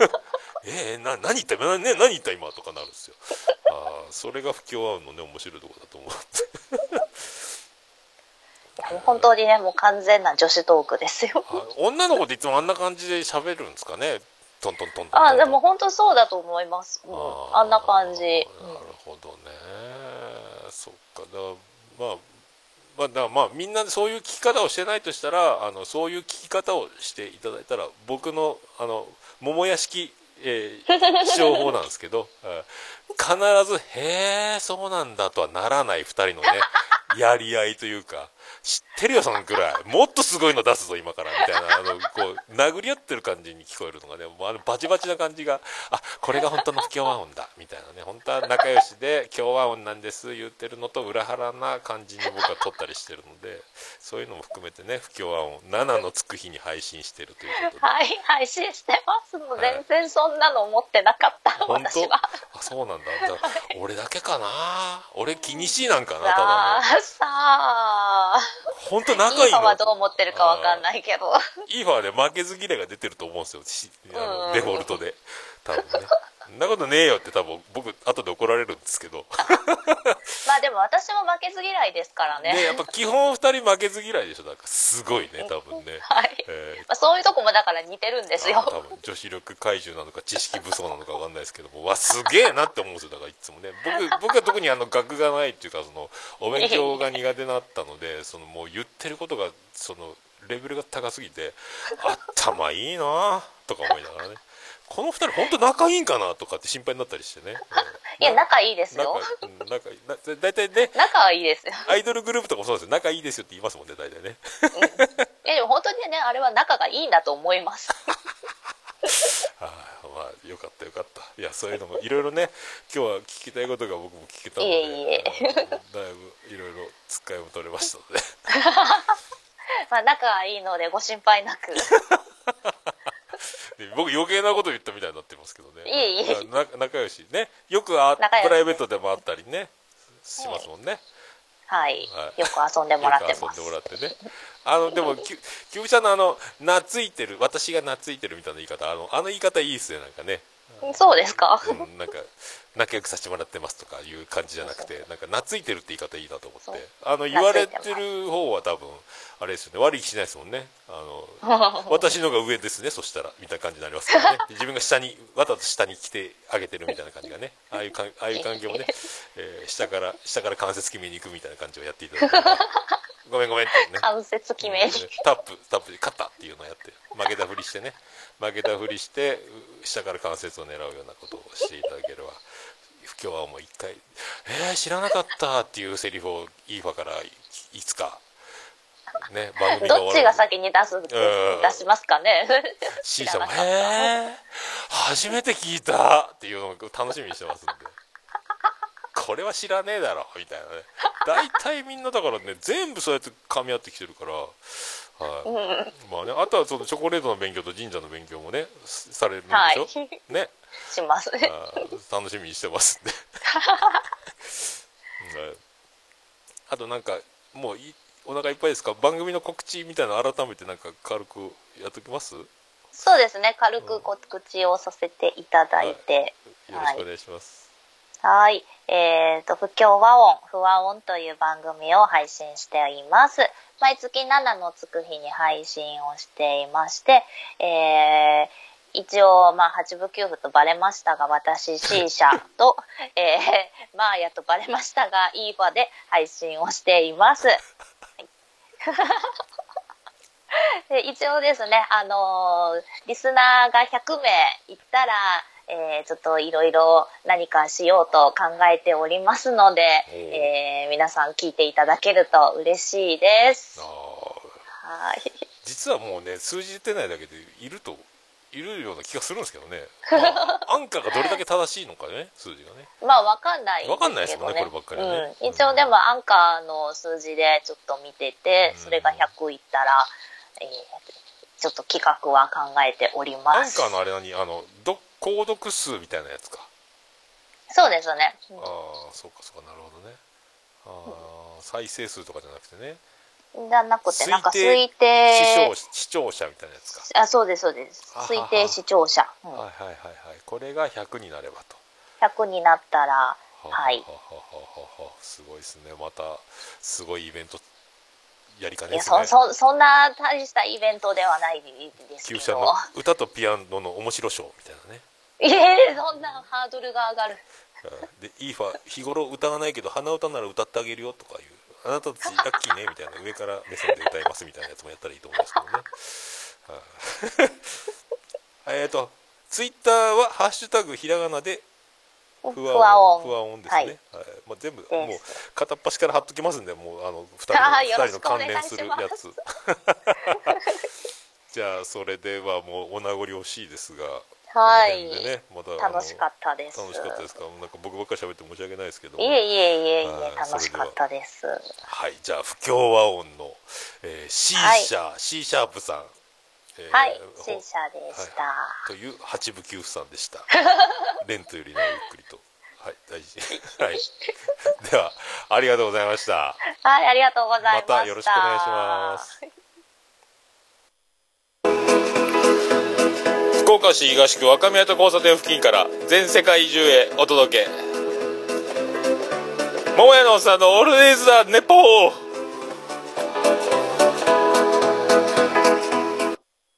[0.65, 2.51] えー、な何言った今、ね、何言った今？
[2.53, 3.15] とかなるんですよ
[4.11, 6.11] それが不協和音のね面白いところだと思う
[8.93, 11.45] もう本当にねもう完全な女子トークですよ。
[11.49, 14.21] あ女の子っていつもあんな感じで喋るんですかね？
[14.61, 17.11] トントントントンあでも本当そうだと思います、う
[17.53, 18.47] あんな感じ、なる
[19.05, 19.37] ほどね。
[20.71, 21.23] そっか。
[21.23, 21.27] だ
[21.99, 22.17] まあ
[22.97, 29.07] まあ、だまあみんなそういう聞き方をしてないとしたらあのそういう聞き方をしていただいたら僕のあの
[29.41, 30.13] 桃屋敷、
[30.43, 36.61] えー、気象法なんですけど、えー必ず「へえそうなんだ」とはならない2人のね
[37.17, 38.29] やり合いというか
[38.63, 39.75] 知ってるよそのくらい。
[39.89, 41.31] もっとすごいの出すぞ今から。
[41.31, 41.77] みたいな。
[41.77, 47.49] あのこう殴り合ってる感じに聞こえるのがねもうあのバチバチな感じがあこれが本当の不協和音だ。
[47.59, 48.03] みたいなね。
[48.05, 53.61] 本当は仲良しで協和音なんです言ってるのと裏腹な感じに僕は撮ったりしてるので
[54.01, 57.87] そういうのも含めてね不協和音7のつく日に配信してるということで。
[57.87, 59.39] はい、配信してます。
[59.39, 59.61] もうはい。
[59.89, 61.91] 全然そんなの思ってなかった、本当？
[61.91, 62.21] 私は。
[62.55, 63.05] あそうなんだ。
[63.27, 63.39] じゃあ
[63.79, 64.47] 俺だけかな？
[65.15, 68.43] 俺気にしいなんかなたさだあ、さあ、の
[68.91, 69.45] 本当仲いいの？
[69.47, 71.33] いいファはどう思ってるかわかんないけど。
[71.69, 73.63] いいファはね負けず嫌いが出てると思うんですよ。
[74.55, 75.15] デフォルトで
[75.67, 76.07] 多分ね。
[76.47, 79.27] そんなことねえよって多分僕後で怒られるんですけど。
[80.47, 82.55] まあでも私も負けず嫌いですからね。
[82.55, 84.45] ねやっぱ基本2人負けず嫌いでしょ。
[84.45, 86.45] だからすごいね 多分ね、はい。
[86.49, 86.81] えー。
[86.81, 88.61] まあ、そういうとこもだから似てるんですよ。
[88.61, 91.69] あ多分女子力怪獣なのか知識武装なのか分かんないですけど。
[91.69, 93.11] もわすげえなって思うんですよ。
[93.11, 93.73] だからいつもね。
[93.85, 96.11] 僕 僕は特にあの学がないっていうかその
[96.41, 100.17] お勉強が苦手だったのでそのもう言ってることがその
[100.49, 101.53] レベルが高すぎて
[102.37, 104.37] 頭いいなとか思いながらね
[104.89, 107.55] この2人本当仲いいんかなとかって心配になったりしてね、う
[108.23, 109.21] んいや、仲いいですよ。
[109.69, 109.99] 仲いい。
[110.09, 110.91] な大体ね。
[110.95, 111.73] 仲はいいですよ。
[111.89, 112.91] アイドルグループとかもそうですよ。
[112.91, 114.37] 仲いいですよって言いますもんね大体ね。
[115.45, 117.93] いや、でも本当にね、あれは仲がいいんだと思います。
[119.61, 121.23] ああまあよかったよかった。
[121.39, 122.51] いやそういうのもいろいろね
[122.95, 124.73] 今日は聞きたいことが僕も聞けたので。
[124.73, 125.23] いえいえ。
[125.23, 128.21] だいぶいろいろつっかいも取れましたので。
[129.91, 131.75] まあ、仲がいいのでご心配なく。
[133.79, 135.83] で僕余計なこと言ったみたいになってますけどね。
[135.85, 136.45] いえいえ。
[136.45, 137.27] な仲良し。
[137.31, 137.51] ね。
[137.69, 139.69] よくあプライベートでもあったりね。
[140.23, 140.99] しますもんね、
[141.67, 142.09] はい。
[142.13, 142.33] は。
[142.37, 142.41] い。
[142.41, 143.61] よく遊んでもらってます。
[143.61, 143.71] 遊んで。
[143.71, 144.15] もらってね。
[144.65, 145.39] あのでもきゅ
[145.71, 150.41] きゅうちゃんのあの懐いてる私が懐いてるみたいな言い方あのあの言い方いいっすねなんかね。
[150.95, 151.61] そうですか。
[151.69, 152.19] うん、なんか
[152.77, 156.89] 仲良くさせてもらってますとかいう感じじゃなくてなんか懐いてるって言い方いいなと思って。
[157.05, 158.89] あの言われてる方は多分
[159.41, 159.81] あれですよね。
[159.81, 160.67] 悪い気しないですもんね。
[160.89, 163.33] あの 私のが上ですねそしたら。
[163.41, 164.39] みたいな感じになりますからね。
[164.51, 167.53] 自分が下にわざと下に来てあげてるみたいな感じがね。
[167.73, 168.87] ああいうかんああいう関係もね、
[169.37, 172.37] えー下から下から関節決めに行くみたいな感じをやっていただいて
[173.31, 173.99] ごめんごめんってね。
[174.01, 174.93] 関節決めに。
[175.25, 177.93] タップタップで勝ったっていうのをやって負けたふりしてね。
[178.39, 179.41] 負けたふりして
[179.83, 182.33] う下から関節を狙うようなことをしていただければ
[183.17, 183.97] 不協和音も一回
[184.47, 187.33] 「えー、知らなかった」っていうセリフをイーファからい
[187.73, 188.19] いつか
[189.33, 192.49] ね番組がどっちが先に出す出しますかね。
[193.03, 193.65] C さんも「知らなかった。
[193.65, 194.37] へえ
[194.89, 197.73] 初めて聞いた」っていうのを楽しみにしてますんで。
[199.15, 200.83] これは知らねえだろみたいなね。
[201.27, 204.49] 大体みんなだからね全部そうやって噛み合ってきてるから、は
[205.45, 205.49] い。
[205.49, 205.93] うん。
[206.13, 209.89] まあね、あとはそのチョコレートの勉強と神社の勉強もねすされるんではい。
[209.89, 210.49] しょ、ね
[210.93, 211.31] します。
[212.11, 213.13] 楽しみにしてますんで
[215.41, 215.57] うん
[216.71, 217.19] あとなんか
[217.55, 218.95] もういお腹いっぱいですか？
[218.95, 222.35] 番組の告知みたいなの改めてなんか軽くやっときます？
[222.35, 222.45] よ
[222.93, 223.55] そうですね。
[223.61, 226.35] 軽く告知をさせていただいて。
[226.69, 227.71] ろしくお願いします、
[228.23, 228.65] はい。
[228.89, 233.43] えっ、と、不協和音、不和音という番組を配信しています。
[233.81, 237.23] 毎月7のつく日に配信をしていまして、
[237.61, 242.77] えー一応、まあ、8部9部とバレましたが、私 C 社と、
[243.15, 247.49] えー、マーヤとバレましたが、イーファで配信をしています。
[247.49, 247.59] はい
[250.89, 254.29] で一応ですね、あのーリスナーが100名
[254.69, 255.15] いったら、
[255.69, 259.83] えーちょっといろいろ何かしようと考えておりますので、
[260.13, 263.81] えー皆さん聞いていただけると嬉しいです。
[263.81, 265.33] はい。
[265.65, 267.97] 実はもうね数字出てないだけでいると
[268.53, 270.19] いるような気がするんですけどね、 ま
[270.69, 272.89] あ、アンカーがどれだけ正しいのかね数字がね。
[273.03, 273.91] まあ、わかんないね。
[273.91, 275.37] わかんないですもんねこればっかりはね。
[275.41, 275.49] うん。
[275.49, 278.81] 一応でもアンカーの数字でちょっと見てて、うん。
[278.85, 280.07] それが100いったら、
[280.61, 280.71] えー
[281.59, 283.79] ちょっと企画は考えておりアンます。
[283.79, 284.35] カーのあれ何？
[284.35, 286.59] あのど購読数みたいなやつか。
[287.71, 288.37] そうですね。
[288.51, 290.15] ああそうかそうかなるほどね。
[290.87, 292.97] ああ再生数とかじゃなくてね
[293.57, 297.21] じゃなくて、なんか推視定聴、視聴者みたいなやつか。
[297.21, 298.13] あ、そうです、そうです。
[298.15, 299.27] 推定視聴者。
[299.45, 299.53] うん。
[299.53, 300.41] はいはいはいはい。
[300.45, 301.77] これが100になればと。
[302.21, 304.19] 100になったら、ははいはは
[304.99, 305.05] は。
[305.05, 305.93] はすごいですね。
[305.99, 306.39] また
[306.83, 307.59] すごいイベント
[308.61, 312.75] やりかねですねそ、そ、そんな大したイベントではないですけど。
[312.95, 315.01] 歌とピアノの面白ショーみたいなね。
[315.39, 317.39] いえ、そんなハードルが上がる。
[317.85, 318.21] うん。
[318.21, 321.56] でイーファ日頃歌わないけど鼻歌なら歌ってあげるよとかいう
[321.87, 329.11] あなたたちラッキーねみたいな上から目線で歌いますみたいなやつもやったらいいと思うんですけどねえっと
[329.49, 331.63] ツイッターは「ハッシュタグひらがな」で
[332.43, 333.99] 不不和音不和音ですね、はい
[334.47, 335.21] まあ、全部もう
[335.55, 339.33] 片っ端から貼っときますんでもうあの2人のあー二人の関連するやつ
[341.53, 344.05] じゃあそれではもうお名残惜しいですが
[344.55, 345.05] はい。
[345.05, 346.81] ねまた楽しかったです。
[346.81, 347.41] 楽しかったですか？
[347.61, 349.19] なんか僕ばっかり喋って申し訳ないですけど。
[349.19, 351.47] いえいえいえいえはい楽しかったです。
[351.85, 353.55] はいじゃあ不協和音の、
[354.03, 356.05] えー、C シャ、C シャープさん、
[356.79, 358.55] えーはいほ C 社でした、
[358.87, 360.45] という八部九夫さんでした。
[361.27, 362.39] レントよりなおゆっくりと。
[362.79, 363.41] はい大事。
[363.83, 363.99] はい。
[364.91, 365.13] では
[365.51, 366.55] ありがとうございました。
[366.83, 367.93] はいありがとうございました。
[367.95, 369.41] またよろしくお願いします
[373.77, 377.69] 岡市東区若宮と交差点付近から全世界中へお届け。
[379.99, 382.26] 桃屋のおっさんのオールディーズ・ザ・ネポー。